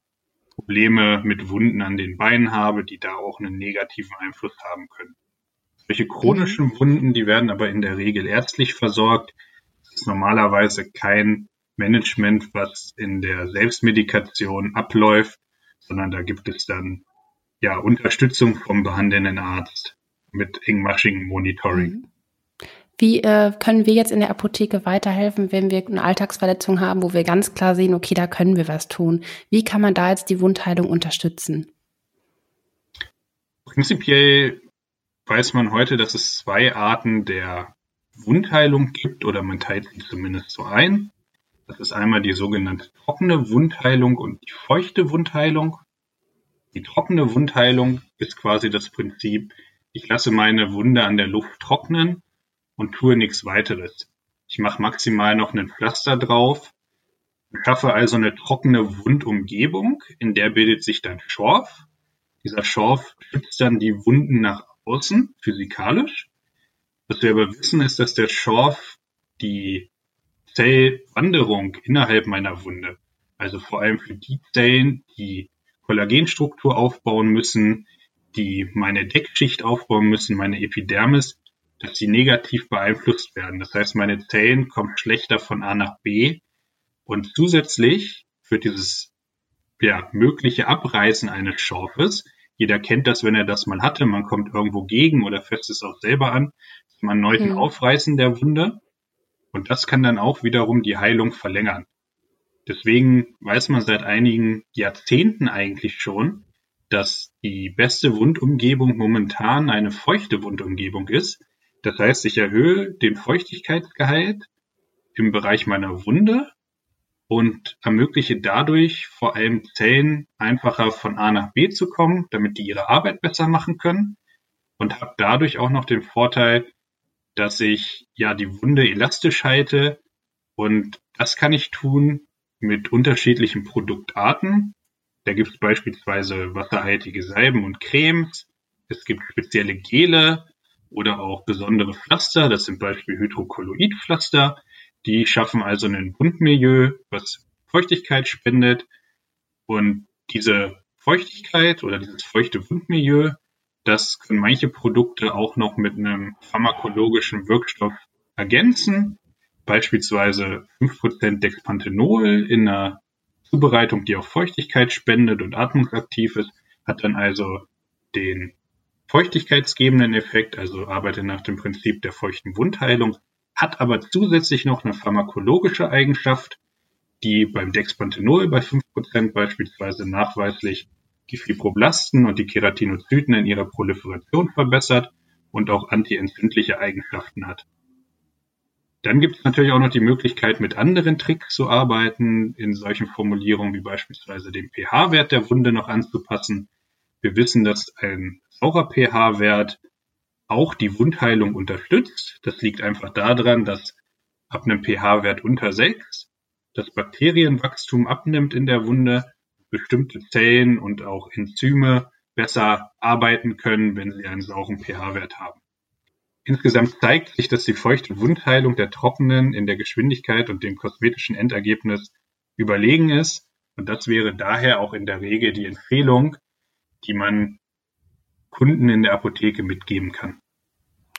Probleme 0.55 1.23
mit 1.25 1.49
Wunden 1.49 1.83
an 1.83 1.97
den 1.97 2.17
Beinen 2.17 2.53
habe, 2.53 2.85
die 2.85 2.99
da 2.99 3.15
auch 3.15 3.39
einen 3.39 3.59
negativen 3.59 4.13
Einfluss 4.19 4.57
haben 4.65 4.89
können. 4.89 5.15
Solche 5.89 6.07
chronischen 6.07 6.67
mhm. 6.67 6.81
Wunden, 6.81 7.13
die 7.13 7.27
werden 7.27 7.51
aber 7.51 7.69
in 7.69 7.81
der 7.81 7.97
Regel 7.97 8.27
ärztlich 8.27 8.75
versorgt. 8.75 9.33
Das 9.85 9.95
ist 9.95 10.07
normalerweise 10.07 10.91
kein 10.91 11.49
Management, 11.77 12.53
was 12.53 12.93
in 12.97 13.21
der 13.21 13.49
Selbstmedikation 13.49 14.75
abläuft, 14.75 15.39
sondern 15.81 16.11
da 16.11 16.23
gibt 16.23 16.49
es 16.49 16.67
dann 16.67 17.05
ja 17.61 17.79
Unterstützung 17.79 18.57
vom 18.57 18.83
behandelnden 18.83 19.39
Arzt 19.39 19.97
mit 20.33 20.61
engmaschigem 20.67 21.27
Monitoring. 21.27 21.91
Mhm. 21.91 22.09
Wie 22.99 23.23
äh, 23.23 23.53
können 23.59 23.85
wir 23.85 23.93
jetzt 23.93 24.11
in 24.11 24.21
der 24.21 24.31
Apotheke 24.31 24.87
weiterhelfen, 24.87 25.53
wenn 25.53 25.71
wir 25.71 25.87
eine 25.87 26.03
Alltagsverletzung 26.03 26.81
haben, 26.81 27.03
wo 27.03 27.13
wir 27.13 27.25
ganz 27.25 27.53
klar 27.53 27.75
sehen, 27.75 27.93
okay, 27.93 28.15
da 28.15 28.27
können 28.27 28.57
wir 28.57 28.69
was 28.69 28.89
tun? 28.89 29.23
Wie 29.51 29.65
kann 29.65 29.83
man 29.83 29.93
da 29.93 30.11
jetzt 30.11 30.31
die 30.31 30.41
Wundheilung 30.41 30.89
unterstützen? 30.89 31.71
Prinzipiell 33.67 34.63
weiß 35.27 35.55
man 35.55 35.73
heute, 35.73 35.97
dass 35.97 36.15
es 36.15 36.37
zwei 36.37 36.75
Arten 36.75 37.25
der 37.25 37.75
Wundheilung 38.15 38.93
gibt 38.93 39.25
oder 39.25 39.43
man 39.43 39.61
teilt 39.61 39.89
sie 39.91 39.99
zumindest 39.99 40.51
so 40.51 40.65
ein. 40.65 41.11
Das 41.67 41.81
ist 41.81 41.93
einmal 41.93 42.23
die 42.23 42.33
sogenannte 42.33 42.93
trockene 42.93 43.51
Wundheilung 43.51 44.17
und 44.17 44.41
die 44.47 44.53
feuchte 44.53 45.11
Wundheilung. 45.11 45.79
Die 46.75 46.83
trockene 46.83 47.35
Wundheilung 47.35 48.03
ist 48.19 48.37
quasi 48.37 48.71
das 48.71 48.91
Prinzip, 48.91 49.53
ich 49.93 50.09
lasse 50.09 50.31
meine 50.31 50.73
Wunde 50.73 51.05
an 51.05 51.17
der 51.17 51.27
Luft 51.27 51.59
trocknen 51.59 52.23
und 52.77 52.93
tue 52.93 53.17
nichts 53.17 53.45
weiteres. 53.45 54.09
Ich 54.47 54.59
mache 54.59 54.81
maximal 54.81 55.35
noch 55.35 55.53
einen 55.53 55.71
Pflaster 55.71 56.17
drauf, 56.17 56.73
schaffe 57.65 57.93
also 57.95 58.17
eine 58.17 58.35
trockene 58.35 58.99
Wundumgebung, 59.05 60.03
in 60.19 60.35
der 60.35 60.51
bildet 60.51 60.85
sich 60.85 61.03
dann 61.03 61.21
Schorf. 61.27 61.87
Dieser 62.45 62.63
Schorf 62.63 63.17
schützt 63.19 63.61
dann 63.61 63.81
die 63.81 63.95
Wunden 64.05 64.41
nach 64.41 64.67
außen, 64.87 65.35
physikalisch. 65.41 66.29
Was 67.09 67.23
wir 67.23 67.31
aber 67.33 67.49
wissen, 67.51 67.81
ist, 67.81 67.99
dass 67.99 68.15
der 68.15 68.29
Schorf 68.29 68.99
die 69.41 69.91
Zellwanderung 70.55 71.77
innerhalb 71.85 72.27
meiner 72.27 72.65
Wunde, 72.65 72.99
also 73.37 73.61
vor 73.61 73.83
allem 73.83 73.99
für 73.99 74.15
die 74.15 74.41
Zellen, 74.53 75.05
die 75.19 75.51
Kollagenstruktur 75.83 76.77
aufbauen 76.77 77.29
müssen, 77.29 77.87
die 78.37 78.69
meine 78.75 79.07
Deckschicht 79.07 79.63
aufbauen 79.63 80.07
müssen, 80.07 80.37
meine 80.37 80.61
Epidermis, 80.61 81.39
dass 81.79 81.97
sie 81.99 82.09
negativ 82.09 82.69
beeinflusst 82.69 83.37
werden. 83.37 83.61
Das 83.61 83.75
heißt, 83.75 83.95
meine 83.95 84.27
Zellen 84.27 84.69
kommen 84.69 84.97
schlechter 84.97 85.39
von 85.39 85.63
A 85.63 85.75
nach 85.75 86.01
B 86.03 86.41
und 87.05 87.35
zusätzlich 87.35 88.27
für 88.41 88.59
dieses 88.59 89.13
ja, 89.81 90.09
mögliche 90.13 90.69
Abreißen 90.69 91.29
eines 91.29 91.61
Schorfes, 91.61 92.25
jeder 92.57 92.79
kennt 92.79 93.07
das, 93.07 93.23
wenn 93.23 93.35
er 93.35 93.45
das 93.45 93.67
mal 93.67 93.81
hatte, 93.83 94.07
man 94.07 94.25
kommt 94.25 94.55
irgendwo 94.55 94.85
gegen 94.85 95.25
oder 95.25 95.43
fässt 95.43 95.71
es 95.71 95.83
auch 95.83 95.99
selber 96.01 96.33
an, 96.33 96.53
ist 96.89 97.03
man 97.03 97.19
erneut 97.19 97.41
ein 97.41 97.51
mhm. 97.51 97.59
Aufreißen 97.59 98.17
der 98.17 98.41
Wunde 98.41 98.81
und 99.53 99.71
das 99.71 99.87
kann 99.87 100.03
dann 100.03 100.19
auch 100.19 100.43
wiederum 100.43 100.83
die 100.83 100.97
Heilung 100.97 101.33
verlängern. 101.33 101.87
Deswegen 102.69 103.37
weiß 103.41 103.69
man 103.69 103.83
seit 103.83 104.03
einigen 104.03 104.65
Jahrzehnten 104.73 105.49
eigentlich 105.49 106.01
schon, 106.01 106.45
dass 106.89 107.33
die 107.43 107.71
beste 107.71 108.17
Wundumgebung 108.17 108.97
momentan 108.97 109.71
eine 109.71 109.91
feuchte 109.91 110.43
Wundumgebung 110.43 111.09
ist, 111.09 111.43
das 111.83 111.99
heißt, 111.99 112.25
ich 112.25 112.39
erhöhe 112.39 112.95
den 112.95 113.17
Feuchtigkeitsgehalt 113.17 114.45
im 115.15 115.31
Bereich 115.31 115.67
meiner 115.67 116.05
Wunde 116.05 116.51
und 117.29 117.77
ermögliche 117.83 118.41
dadurch 118.41 119.09
vor 119.09 119.37
allem 119.37 119.65
Zellen 119.75 120.27
einfacher 120.39 120.93
von 120.93 121.19
A 121.19 121.33
nach 121.33 121.53
B 121.53 121.69
zu 121.69 121.89
kommen, 121.89 122.27
damit 122.31 122.59
die 122.59 122.67
ihre 122.67 122.89
Arbeit 122.89 123.21
besser 123.21 123.49
machen 123.49 123.79
können 123.79 124.17
und 124.79 125.01
habe 125.01 125.15
dadurch 125.19 125.59
auch 125.59 125.71
noch 125.71 125.85
den 125.85 126.03
Vorteil, 126.03 126.71
dass 127.35 127.61
ich 127.61 128.07
ja 128.15 128.35
die 128.35 128.63
Wunde 128.63 128.89
elastisch 128.89 129.45
halte 129.45 130.01
und 130.55 131.01
das 131.19 131.37
kann 131.37 131.53
ich 131.53 131.71
tun 131.71 132.27
mit 132.61 132.93
unterschiedlichen 132.93 133.65
Produktarten. 133.65 134.75
Da 135.25 135.33
gibt 135.35 135.49
es 135.49 135.59
beispielsweise 135.59 136.55
wasserhaltige 136.55 137.23
Salben 137.23 137.65
und 137.65 137.81
Cremes. 137.81 138.49
Es 138.89 139.05
gibt 139.05 139.23
spezielle 139.25 139.75
Gele, 139.75 140.47
oder 140.91 141.21
auch 141.21 141.45
besondere 141.45 141.95
Pflaster, 141.95 142.49
das 142.49 142.65
sind 142.65 142.79
Beispiel 142.79 143.19
Hydrokolloidpflaster, 143.19 144.63
die 145.07 145.27
schaffen 145.27 145.63
also 145.63 145.87
ein 145.87 146.15
Wundmilieu, 146.19 146.93
was 147.11 147.47
Feuchtigkeit 147.67 148.29
spendet. 148.29 148.87
Und 149.67 150.07
diese 150.31 150.77
Feuchtigkeit 150.97 151.85
oder 151.85 151.99
dieses 151.99 152.25
feuchte 152.25 152.69
Wundmilieu, 152.69 153.31
das 153.85 154.19
können 154.19 154.41
manche 154.41 154.69
Produkte 154.69 155.35
auch 155.35 155.57
noch 155.57 155.77
mit 155.77 155.95
einem 155.95 156.35
pharmakologischen 156.41 157.49
Wirkstoff 157.49 157.93
ergänzen, 158.35 159.19
beispielsweise 159.65 160.67
5% 160.81 161.39
Dexpanthenol 161.39 162.51
in 162.51 162.69
einer 162.69 163.01
Zubereitung, 163.45 164.05
die 164.05 164.17
auch 164.17 164.27
Feuchtigkeit 164.27 164.93
spendet 164.93 165.41
und 165.41 165.55
atmungsaktiv 165.55 166.37
ist, 166.37 166.51
hat 166.85 167.05
dann 167.05 167.15
also 167.15 167.61
den 168.15 168.55
feuchtigkeitsgebenden 169.09 170.15
Effekt, 170.15 170.59
also 170.59 170.89
arbeitet 170.89 171.25
nach 171.25 171.43
dem 171.43 171.57
Prinzip 171.57 172.03
der 172.03 172.13
feuchten 172.13 172.57
Wundheilung, 172.57 173.17
hat 173.57 173.81
aber 173.81 174.01
zusätzlich 174.01 174.65
noch 174.65 174.85
eine 174.85 174.93
pharmakologische 174.93 175.91
Eigenschaft, 175.91 176.59
die 177.25 177.47
beim 177.47 177.73
Dexpanthenol 177.73 178.49
bei 178.49 178.59
5% 178.59 179.33
beispielsweise 179.33 180.09
nachweislich 180.09 180.89
die 181.31 181.39
Fibroblasten 181.39 182.27
und 182.27 182.39
die 182.39 182.47
Keratinozyten 182.47 183.35
in 183.35 183.47
ihrer 183.47 183.65
Proliferation 183.65 184.51
verbessert 184.51 185.13
und 185.51 185.71
auch 185.71 185.89
antientzündliche 185.89 186.79
Eigenschaften 186.79 187.47
hat. 187.47 187.67
Dann 189.03 189.21
gibt 189.21 189.37
es 189.37 189.45
natürlich 189.45 189.73
auch 189.73 189.79
noch 189.79 189.91
die 189.91 190.01
Möglichkeit, 190.01 190.61
mit 190.61 190.77
anderen 190.77 191.17
Tricks 191.17 191.55
zu 191.55 191.69
arbeiten, 191.69 192.55
in 192.55 192.75
solchen 192.75 193.07
Formulierungen 193.07 193.73
wie 193.73 193.81
beispielsweise 193.81 194.51
den 194.51 194.71
pH-Wert 194.71 195.33
der 195.33 195.49
Wunde 195.49 195.73
noch 195.73 195.89
anzupassen. 195.89 196.69
Wir 197.21 197.37
wissen, 197.37 197.65
dass 197.65 197.95
ein 197.97 198.41
saurer 198.51 198.91
pH-Wert 198.91 199.81
auch 200.49 200.75
die 200.75 200.99
Wundheilung 200.99 201.55
unterstützt. 201.55 202.39
Das 202.43 202.61
liegt 202.63 202.83
einfach 202.83 203.13
daran, 203.13 203.65
dass 203.65 203.97
ab 204.49 204.65
einem 204.65 204.83
pH-Wert 204.83 205.43
unter 205.45 205.73
6 205.73 206.31
das 206.75 206.91
Bakterienwachstum 206.91 208.07
abnimmt 208.07 208.55
in 208.55 208.67
der 208.67 208.87
Wunde, 208.87 209.25
bestimmte 209.71 210.21
Zellen 210.31 210.79
und 210.79 211.03
auch 211.03 211.31
Enzyme 211.33 212.11
besser 212.35 212.93
arbeiten 213.01 213.57
können, 213.57 213.97
wenn 213.97 214.13
sie 214.13 214.27
einen 214.27 214.43
sauren 214.43 214.79
pH-Wert 214.79 215.39
haben. 215.39 215.61
Insgesamt 216.45 217.01
zeigt 217.01 217.35
sich, 217.35 217.49
dass 217.49 217.65
die 217.65 217.73
feuchte 217.73 218.21
Wundheilung 218.21 218.77
der 218.77 218.91
trockenen 218.91 219.53
in 219.53 219.67
der 219.67 219.77
Geschwindigkeit 219.77 220.49
und 220.49 220.63
dem 220.63 220.77
kosmetischen 220.77 221.35
Endergebnis 221.35 222.13
überlegen 222.57 223.11
ist. 223.11 223.49
Und 223.77 223.89
das 223.89 224.07
wäre 224.07 224.35
daher 224.35 224.81
auch 224.81 224.93
in 224.93 225.07
der 225.07 225.21
Regel 225.21 225.53
die 225.53 225.67
Empfehlung, 225.67 226.37
die 227.05 227.15
man 227.15 227.59
Kunden 228.57 228.89
in 228.89 229.03
der 229.03 229.13
Apotheke 229.13 229.63
mitgeben 229.63 230.13
kann. 230.13 230.41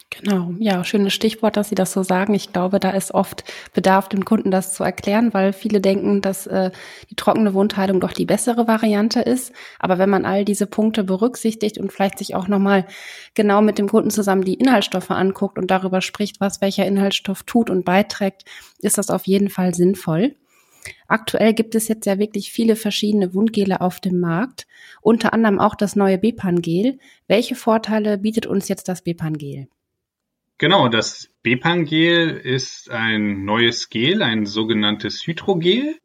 Genau, 0.10 0.54
ja, 0.58 0.84
schönes 0.84 1.13
Stichwort, 1.13 1.58
dass 1.58 1.69
Sie 1.69 1.76
das 1.76 1.91
so 1.91 2.02
sagen. 2.02 2.34
Ich 2.34 2.52
glaube, 2.52 2.80
da 2.80 2.91
ist 2.91 3.13
oft 3.13 3.43
Bedarf, 3.73 4.10
dem 4.10 4.26
Kunden 4.26 4.50
das 4.50 4.73
zu 4.73 4.84
erklären, 4.84 5.34
weil 5.34 5.54
viele 5.54 5.80
denken, 5.80 6.21
dass 6.21 6.47
äh, 6.47 6.71
die 7.12 7.15
trockene 7.15 7.54
Wundheilung 7.54 8.00
doch 8.00 8.13
die 8.13 8.26
bessere 8.26 8.67
Variante 8.67 9.19
ist. 9.19 9.54
Aber 9.78 10.00
wenn 10.00 10.10
man 10.10 10.26
all 10.26 10.45
diese 10.45 10.65
Punkte 10.65 11.04
berücksichtigt 11.04 11.78
und 11.78 11.91
vielleicht 11.91 12.17
sich 12.17 12.34
auch 12.34 12.47
nochmal 12.47 12.88
genau 13.36 13.62
mit 13.62 13.78
dem 13.78 13.89
Kunden 13.89 14.10
zusammen 14.10 14.43
die 14.43 14.56
Inhaltsstoffe 14.56 15.12
anguckt 15.12 15.60
und 15.60 15.69
darüber 15.69 16.02
spricht, 16.02 16.39
was 16.39 16.62
welcher 16.62 16.88
Inhaltsstoff 16.88 17.43
tut 17.43 17.69
und 17.69 17.86
beiträgt, 17.86 18.45
ist 18.80 18.97
das 18.97 19.12
auf 19.12 19.28
jeden 19.28 19.50
Fall 19.50 19.76
sinnvoll. 19.76 20.36
Aktuell 21.08 21.54
gibt 21.54 21.76
es 21.76 21.88
jetzt 21.88 22.06
ja 22.06 22.19
wirklich 22.19 22.52
viele 22.52 22.76
verschiedene 22.76 23.34
Wundgele 23.34 23.82
auf 23.82 24.00
dem 24.00 24.19
Markt, 24.19 24.67
unter 25.02 25.34
anderem 25.34 25.60
auch 25.60 25.76
das 25.76 25.95
neue 25.95 26.17
Bepangel. 26.17 27.00
Welche 27.28 27.56
Vorteile 27.56 28.17
bietet 28.17 28.45
uns 28.45 28.67
jetzt 28.67 28.88
das 28.88 29.04
Bepangel? 29.04 29.67
Genau, 30.58 30.89
das 30.89 31.30
Bepangel 31.43 32.30
ist 32.38 32.89
ein 32.89 33.45
neues 33.45 33.89
Gel, 33.89 34.23
ein 34.23 34.45
sogenanntes 34.45 35.26
Hydrogel, 35.26 35.95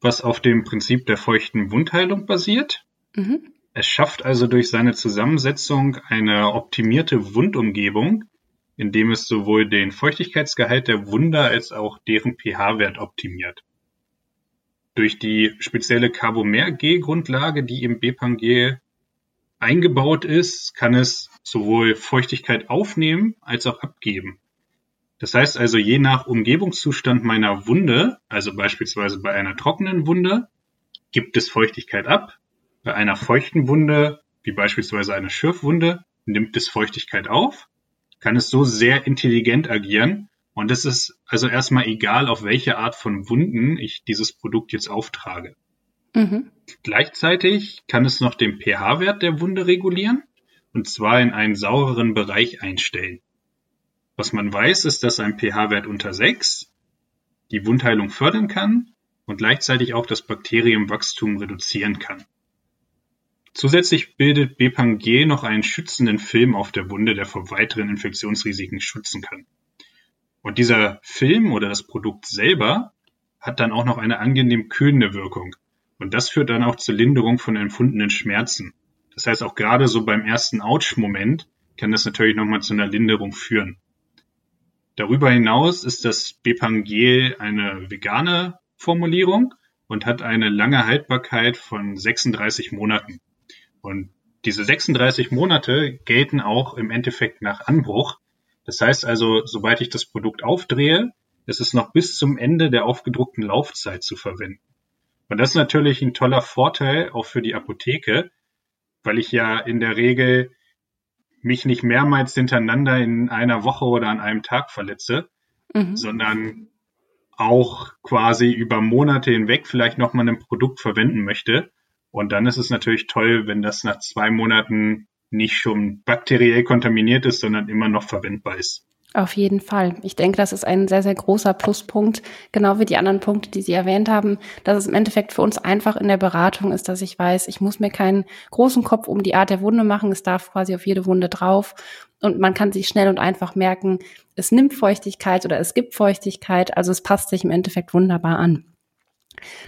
was 0.00 0.20
auf 0.22 0.40
dem 0.40 0.64
Prinzip 0.64 1.06
der 1.06 1.16
feuchten 1.16 1.72
Wundheilung 1.72 2.26
basiert. 2.26 2.84
Mhm. 3.14 3.52
Es 3.72 3.86
schafft 3.86 4.24
also 4.24 4.46
durch 4.46 4.70
seine 4.70 4.92
Zusammensetzung 4.92 5.98
eine 6.08 6.52
optimierte 6.52 7.34
Wundumgebung, 7.34 8.24
indem 8.76 9.10
es 9.10 9.26
sowohl 9.26 9.68
den 9.68 9.90
Feuchtigkeitsgehalt 9.90 10.88
der 10.88 11.06
Wunde 11.06 11.40
als 11.40 11.72
auch 11.72 11.98
deren 12.06 12.36
pH-Wert 12.36 12.98
optimiert. 12.98 13.62
Durch 14.98 15.20
die 15.20 15.54
spezielle 15.60 16.10
Carbomer-G-Grundlage, 16.10 17.62
die 17.62 17.84
im 17.84 18.00
Bepangel 18.00 18.80
eingebaut 19.60 20.24
ist, 20.24 20.74
kann 20.74 20.92
es 20.92 21.30
sowohl 21.44 21.94
Feuchtigkeit 21.94 22.68
aufnehmen 22.68 23.36
als 23.40 23.68
auch 23.68 23.78
abgeben. 23.78 24.40
Das 25.20 25.34
heißt 25.34 25.56
also, 25.56 25.78
je 25.78 26.00
nach 26.00 26.26
Umgebungszustand 26.26 27.22
meiner 27.22 27.68
Wunde, 27.68 28.18
also 28.28 28.56
beispielsweise 28.56 29.20
bei 29.20 29.32
einer 29.32 29.56
trockenen 29.56 30.08
Wunde, 30.08 30.48
gibt 31.12 31.36
es 31.36 31.48
Feuchtigkeit 31.48 32.08
ab. 32.08 32.36
Bei 32.82 32.92
einer 32.92 33.14
feuchten 33.14 33.68
Wunde, 33.68 34.22
wie 34.42 34.50
beispielsweise 34.50 35.14
eine 35.14 35.30
Schürfwunde, 35.30 36.04
nimmt 36.26 36.56
es 36.56 36.68
Feuchtigkeit 36.68 37.28
auf, 37.28 37.68
kann 38.18 38.34
es 38.34 38.50
so 38.50 38.64
sehr 38.64 39.06
intelligent 39.06 39.70
agieren. 39.70 40.28
Und 40.58 40.72
es 40.72 40.84
ist 40.84 41.16
also 41.24 41.46
erstmal 41.46 41.86
egal, 41.86 42.26
auf 42.26 42.42
welche 42.42 42.78
Art 42.78 42.96
von 42.96 43.28
Wunden 43.28 43.78
ich 43.78 44.02
dieses 44.02 44.32
Produkt 44.32 44.72
jetzt 44.72 44.90
auftrage. 44.90 45.54
Mhm. 46.16 46.50
Gleichzeitig 46.82 47.84
kann 47.86 48.04
es 48.04 48.18
noch 48.18 48.34
den 48.34 48.58
pH-Wert 48.58 49.22
der 49.22 49.40
Wunde 49.40 49.68
regulieren 49.68 50.24
und 50.74 50.88
zwar 50.88 51.20
in 51.20 51.30
einen 51.30 51.54
saureren 51.54 52.12
Bereich 52.12 52.60
einstellen. 52.60 53.20
Was 54.16 54.32
man 54.32 54.52
weiß, 54.52 54.84
ist, 54.84 55.04
dass 55.04 55.20
ein 55.20 55.38
pH-Wert 55.38 55.86
unter 55.86 56.12
6 56.12 56.74
die 57.52 57.64
Wundheilung 57.64 58.10
fördern 58.10 58.48
kann 58.48 58.90
und 59.26 59.36
gleichzeitig 59.36 59.94
auch 59.94 60.06
das 60.06 60.22
Bakterienwachstum 60.22 61.36
reduzieren 61.36 62.00
kann. 62.00 62.24
Zusätzlich 63.54 64.16
bildet 64.16 64.58
Bepangel 64.58 65.24
noch 65.26 65.44
einen 65.44 65.62
schützenden 65.62 66.18
Film 66.18 66.56
auf 66.56 66.72
der 66.72 66.90
Wunde, 66.90 67.14
der 67.14 67.26
vor 67.26 67.48
weiteren 67.52 67.90
Infektionsrisiken 67.90 68.80
schützen 68.80 69.22
kann. 69.22 69.46
Und 70.42 70.58
dieser 70.58 71.00
Film 71.02 71.52
oder 71.52 71.68
das 71.68 71.82
Produkt 71.82 72.26
selber 72.26 72.92
hat 73.40 73.60
dann 73.60 73.72
auch 73.72 73.84
noch 73.84 73.98
eine 73.98 74.18
angenehm 74.18 74.68
kühlende 74.68 75.14
Wirkung. 75.14 75.54
Und 75.98 76.14
das 76.14 76.28
führt 76.28 76.50
dann 76.50 76.62
auch 76.62 76.76
zur 76.76 76.94
Linderung 76.94 77.38
von 77.38 77.56
empfundenen 77.56 78.10
Schmerzen. 78.10 78.74
Das 79.14 79.26
heißt, 79.26 79.42
auch 79.42 79.54
gerade 79.54 79.88
so 79.88 80.04
beim 80.04 80.24
ersten 80.24 80.60
Ouch-Moment 80.60 81.48
kann 81.76 81.90
das 81.90 82.04
natürlich 82.04 82.36
nochmal 82.36 82.60
zu 82.60 82.72
einer 82.72 82.86
Linderung 82.86 83.32
führen. 83.32 83.78
Darüber 84.96 85.30
hinaus 85.30 85.84
ist 85.84 86.04
das 86.04 86.32
Bepangel 86.32 87.36
eine 87.38 87.90
vegane 87.90 88.58
Formulierung 88.76 89.54
und 89.86 90.06
hat 90.06 90.22
eine 90.22 90.48
lange 90.48 90.86
Haltbarkeit 90.86 91.56
von 91.56 91.96
36 91.96 92.72
Monaten. 92.72 93.20
Und 93.80 94.10
diese 94.44 94.64
36 94.64 95.30
Monate 95.30 95.98
gelten 96.04 96.40
auch 96.40 96.74
im 96.74 96.90
Endeffekt 96.90 97.42
nach 97.42 97.66
Anbruch. 97.66 98.20
Das 98.68 98.82
heißt 98.82 99.06
also, 99.06 99.46
sobald 99.46 99.80
ich 99.80 99.88
das 99.88 100.04
Produkt 100.04 100.44
aufdrehe, 100.44 101.12
ist 101.46 101.58
es 101.58 101.72
noch 101.72 101.90
bis 101.94 102.18
zum 102.18 102.36
Ende 102.36 102.68
der 102.68 102.84
aufgedruckten 102.84 103.42
Laufzeit 103.42 104.02
zu 104.02 104.14
verwenden. 104.14 104.60
Und 105.30 105.38
das 105.38 105.50
ist 105.50 105.54
natürlich 105.54 106.02
ein 106.02 106.12
toller 106.12 106.42
Vorteil 106.42 107.08
auch 107.12 107.24
für 107.24 107.40
die 107.40 107.54
Apotheke, 107.54 108.30
weil 109.04 109.18
ich 109.18 109.32
ja 109.32 109.58
in 109.58 109.80
der 109.80 109.96
Regel 109.96 110.50
mich 111.40 111.64
nicht 111.64 111.82
mehrmals 111.82 112.34
hintereinander 112.34 112.98
in 112.98 113.30
einer 113.30 113.64
Woche 113.64 113.86
oder 113.86 114.08
an 114.08 114.20
einem 114.20 114.42
Tag 114.42 114.70
verletze, 114.70 115.30
mhm. 115.72 115.96
sondern 115.96 116.68
auch 117.38 117.94
quasi 118.02 118.52
über 118.52 118.82
Monate 118.82 119.30
hinweg 119.30 119.66
vielleicht 119.66 119.96
nochmal 119.96 120.28
ein 120.28 120.40
Produkt 120.40 120.80
verwenden 120.80 121.24
möchte. 121.24 121.72
Und 122.10 122.32
dann 122.32 122.44
ist 122.44 122.58
es 122.58 122.68
natürlich 122.68 123.06
toll, 123.06 123.46
wenn 123.46 123.62
das 123.62 123.82
nach 123.82 124.00
zwei 124.00 124.30
Monaten 124.30 125.08
nicht 125.30 125.56
schon 125.56 126.02
bakteriell 126.04 126.64
kontaminiert 126.64 127.26
ist, 127.26 127.40
sondern 127.40 127.68
immer 127.68 127.88
noch 127.88 128.04
verwendbar 128.04 128.56
ist. 128.56 128.88
Auf 129.14 129.32
jeden 129.32 129.60
Fall. 129.60 129.94
Ich 130.02 130.16
denke, 130.16 130.36
das 130.36 130.52
ist 130.52 130.66
ein 130.66 130.86
sehr, 130.86 131.02
sehr 131.02 131.14
großer 131.14 131.54
Pluspunkt, 131.54 132.22
genau 132.52 132.78
wie 132.78 132.84
die 132.84 132.98
anderen 132.98 133.20
Punkte, 133.20 133.50
die 133.50 133.62
Sie 133.62 133.72
erwähnt 133.72 134.10
haben, 134.10 134.38
dass 134.64 134.76
es 134.76 134.86
im 134.86 134.92
Endeffekt 134.92 135.32
für 135.32 135.40
uns 135.40 135.56
einfach 135.56 135.96
in 135.96 136.08
der 136.08 136.18
Beratung 136.18 136.72
ist, 136.72 136.90
dass 136.90 137.00
ich 137.00 137.18
weiß, 137.18 137.48
ich 137.48 137.62
muss 137.62 137.80
mir 137.80 137.88
keinen 137.88 138.26
großen 138.50 138.84
Kopf 138.84 139.08
um 139.08 139.22
die 139.22 139.34
Art 139.34 139.48
der 139.48 139.62
Wunde 139.62 139.82
machen. 139.82 140.12
Es 140.12 140.22
darf 140.22 140.52
quasi 140.52 140.74
auf 140.74 140.86
jede 140.86 141.06
Wunde 141.06 141.30
drauf 141.30 141.74
und 142.20 142.38
man 142.38 142.52
kann 142.52 142.70
sich 142.70 142.86
schnell 142.86 143.08
und 143.08 143.18
einfach 143.18 143.54
merken, 143.54 143.98
es 144.34 144.52
nimmt 144.52 144.74
Feuchtigkeit 144.74 145.46
oder 145.46 145.58
es 145.58 145.72
gibt 145.72 145.94
Feuchtigkeit. 145.94 146.76
Also 146.76 146.92
es 146.92 147.02
passt 147.02 147.30
sich 147.30 147.44
im 147.44 147.50
Endeffekt 147.50 147.94
wunderbar 147.94 148.38
an. 148.38 148.66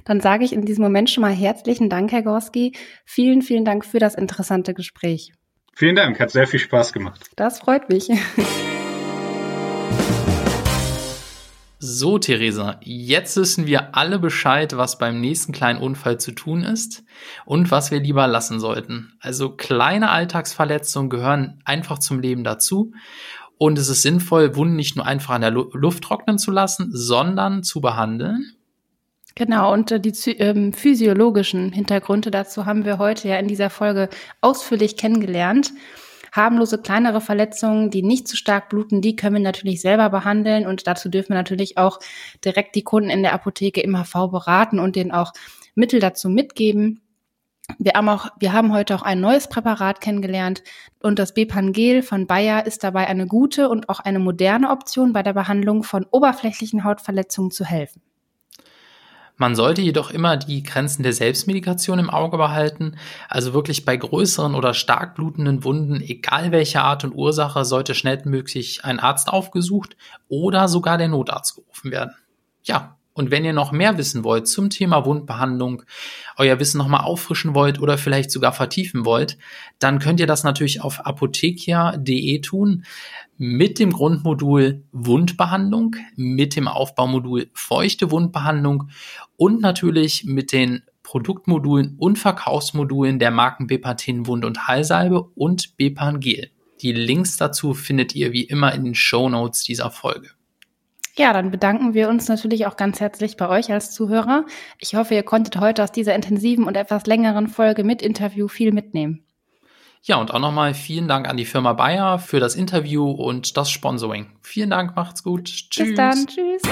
Dann 0.04 0.20
sage 0.20 0.44
ich 0.44 0.52
in 0.52 0.66
diesem 0.66 0.84
Moment 0.84 1.08
schon 1.08 1.22
mal 1.22 1.32
herzlichen 1.32 1.88
Dank, 1.88 2.12
Herr 2.12 2.22
Gorski. 2.22 2.72
Vielen, 3.06 3.40
vielen 3.40 3.64
Dank 3.64 3.86
für 3.86 4.00
das 4.00 4.14
interessante 4.14 4.74
Gespräch. 4.74 5.32
Vielen 5.72 5.96
Dank, 5.96 6.20
hat 6.20 6.30
sehr 6.30 6.46
viel 6.46 6.60
Spaß 6.60 6.92
gemacht. 6.92 7.30
Das 7.36 7.60
freut 7.60 7.88
mich. 7.88 8.08
So, 11.82 12.18
Theresa, 12.18 12.78
jetzt 12.82 13.38
wissen 13.38 13.66
wir 13.66 13.96
alle 13.96 14.18
Bescheid, 14.18 14.76
was 14.76 14.98
beim 14.98 15.18
nächsten 15.18 15.52
kleinen 15.52 15.80
Unfall 15.80 16.20
zu 16.20 16.32
tun 16.32 16.62
ist 16.62 17.04
und 17.46 17.70
was 17.70 17.90
wir 17.90 18.00
lieber 18.00 18.26
lassen 18.26 18.60
sollten. 18.60 19.14
Also 19.18 19.56
kleine 19.56 20.10
Alltagsverletzungen 20.10 21.08
gehören 21.08 21.62
einfach 21.64 21.98
zum 21.98 22.20
Leben 22.20 22.44
dazu. 22.44 22.92
Und 23.56 23.78
es 23.78 23.88
ist 23.88 24.02
sinnvoll, 24.02 24.56
Wunden 24.56 24.76
nicht 24.76 24.96
nur 24.96 25.06
einfach 25.06 25.32
an 25.32 25.40
der 25.40 25.52
Luft 25.52 26.04
trocknen 26.04 26.38
zu 26.38 26.50
lassen, 26.50 26.90
sondern 26.92 27.62
zu 27.62 27.80
behandeln. 27.80 28.52
Genau, 29.40 29.72
und 29.72 29.90
äh, 29.90 29.98
die 29.98 30.10
ähm, 30.32 30.74
physiologischen 30.74 31.72
Hintergründe 31.72 32.30
dazu 32.30 32.66
haben 32.66 32.84
wir 32.84 32.98
heute 32.98 33.26
ja 33.26 33.38
in 33.38 33.48
dieser 33.48 33.70
Folge 33.70 34.10
ausführlich 34.42 34.98
kennengelernt 34.98 35.72
harmlose 36.30 36.76
kleinere 36.76 37.22
Verletzungen, 37.22 37.88
die 37.90 38.02
nicht 38.02 38.28
zu 38.28 38.36
stark 38.36 38.68
bluten, 38.68 39.00
die 39.00 39.16
können 39.16 39.36
wir 39.36 39.42
natürlich 39.42 39.80
selber 39.80 40.10
behandeln 40.10 40.66
und 40.66 40.86
dazu 40.86 41.08
dürfen 41.08 41.30
wir 41.30 41.36
natürlich 41.36 41.78
auch 41.78 42.00
direkt 42.44 42.74
die 42.74 42.84
Kunden 42.84 43.08
in 43.08 43.22
der 43.22 43.32
Apotheke 43.32 43.80
im 43.80 43.96
HV 43.96 44.30
beraten 44.30 44.78
und 44.78 44.94
denen 44.94 45.10
auch 45.10 45.32
Mittel 45.74 46.00
dazu 46.00 46.28
mitgeben. 46.28 47.00
Wir 47.78 47.92
haben, 47.94 48.10
auch, 48.10 48.28
wir 48.38 48.52
haben 48.52 48.74
heute 48.74 48.94
auch 48.94 49.02
ein 49.02 49.22
neues 49.22 49.48
Präparat 49.48 50.02
kennengelernt 50.02 50.62
und 51.02 51.18
das 51.18 51.32
Bepangel 51.32 52.02
von 52.02 52.26
Bayer 52.26 52.66
ist 52.66 52.84
dabei 52.84 53.06
eine 53.06 53.26
gute 53.26 53.70
und 53.70 53.88
auch 53.88 54.00
eine 54.00 54.18
moderne 54.18 54.68
Option 54.68 55.14
bei 55.14 55.22
der 55.22 55.32
Behandlung 55.32 55.82
von 55.82 56.04
oberflächlichen 56.10 56.84
Hautverletzungen 56.84 57.50
zu 57.50 57.64
helfen. 57.64 58.02
Man 59.40 59.56
sollte 59.56 59.80
jedoch 59.80 60.10
immer 60.10 60.36
die 60.36 60.62
Grenzen 60.62 61.02
der 61.02 61.14
Selbstmedikation 61.14 61.98
im 61.98 62.10
Auge 62.10 62.36
behalten. 62.36 62.98
Also 63.26 63.54
wirklich 63.54 63.86
bei 63.86 63.96
größeren 63.96 64.54
oder 64.54 64.74
stark 64.74 65.14
blutenden 65.14 65.64
Wunden, 65.64 66.02
egal 66.02 66.52
welche 66.52 66.82
Art 66.82 67.04
und 67.04 67.14
Ursache, 67.14 67.64
sollte 67.64 67.94
schnellstmöglich 67.94 68.84
ein 68.84 69.00
Arzt 69.00 69.30
aufgesucht 69.30 69.96
oder 70.28 70.68
sogar 70.68 70.98
der 70.98 71.08
Notarzt 71.08 71.54
gerufen 71.54 71.90
werden. 71.90 72.14
Ja, 72.64 72.98
und 73.20 73.30
wenn 73.30 73.44
ihr 73.44 73.52
noch 73.52 73.70
mehr 73.70 73.98
wissen 73.98 74.24
wollt 74.24 74.48
zum 74.48 74.70
Thema 74.70 75.04
Wundbehandlung, 75.04 75.82
euer 76.38 76.58
Wissen 76.58 76.78
nochmal 76.78 77.02
auffrischen 77.02 77.54
wollt 77.54 77.78
oder 77.78 77.98
vielleicht 77.98 78.30
sogar 78.30 78.52
vertiefen 78.52 79.04
wollt, 79.04 79.36
dann 79.78 79.98
könnt 79.98 80.20
ihr 80.20 80.26
das 80.26 80.42
natürlich 80.42 80.80
auf 80.80 81.04
apothekia.de 81.04 82.40
tun 82.40 82.84
mit 83.36 83.78
dem 83.78 83.92
Grundmodul 83.92 84.84
Wundbehandlung, 84.92 85.96
mit 86.16 86.56
dem 86.56 86.66
Aufbaumodul 86.66 87.50
feuchte 87.52 88.10
Wundbehandlung 88.10 88.88
und 89.36 89.60
natürlich 89.60 90.24
mit 90.24 90.50
den 90.50 90.82
Produktmodulen 91.02 91.96
und 91.98 92.18
Verkaufsmodulen 92.18 93.18
der 93.18 93.30
Marken 93.30 93.66
Bepatin 93.66 94.26
Wund- 94.26 94.46
und 94.46 94.66
Heilsalbe 94.66 95.24
und 95.34 95.76
Bepan 95.76 96.20
Gel. 96.20 96.50
Die 96.80 96.92
Links 96.92 97.36
dazu 97.36 97.74
findet 97.74 98.14
ihr 98.14 98.32
wie 98.32 98.44
immer 98.44 98.72
in 98.74 98.84
den 98.84 98.94
Show 98.94 99.28
Notes 99.28 99.62
dieser 99.62 99.90
Folge. 99.90 100.30
Ja, 101.20 101.34
dann 101.34 101.50
bedanken 101.50 101.92
wir 101.92 102.08
uns 102.08 102.28
natürlich 102.28 102.66
auch 102.66 102.78
ganz 102.78 102.98
herzlich 102.98 103.36
bei 103.36 103.46
euch 103.46 103.70
als 103.70 103.90
Zuhörer. 103.90 104.46
Ich 104.78 104.94
hoffe, 104.94 105.14
ihr 105.14 105.22
konntet 105.22 105.60
heute 105.60 105.84
aus 105.84 105.92
dieser 105.92 106.14
intensiven 106.14 106.64
und 106.64 106.78
etwas 106.78 107.04
längeren 107.04 107.46
Folge 107.46 107.84
mit 107.84 108.00
Interview 108.00 108.48
viel 108.48 108.72
mitnehmen. 108.72 109.22
Ja, 110.02 110.16
und 110.16 110.32
auch 110.32 110.38
nochmal 110.38 110.72
vielen 110.72 111.08
Dank 111.08 111.28
an 111.28 111.36
die 111.36 111.44
Firma 111.44 111.74
Bayer 111.74 112.18
für 112.18 112.40
das 112.40 112.54
Interview 112.54 113.10
und 113.10 113.58
das 113.58 113.70
Sponsoring. 113.70 114.28
Vielen 114.40 114.70
Dank, 114.70 114.96
macht's 114.96 115.22
gut. 115.22 115.44
Tschüss. 115.44 115.88
Bis 115.88 115.94
dann, 115.94 116.26
tschüss. 116.26 116.62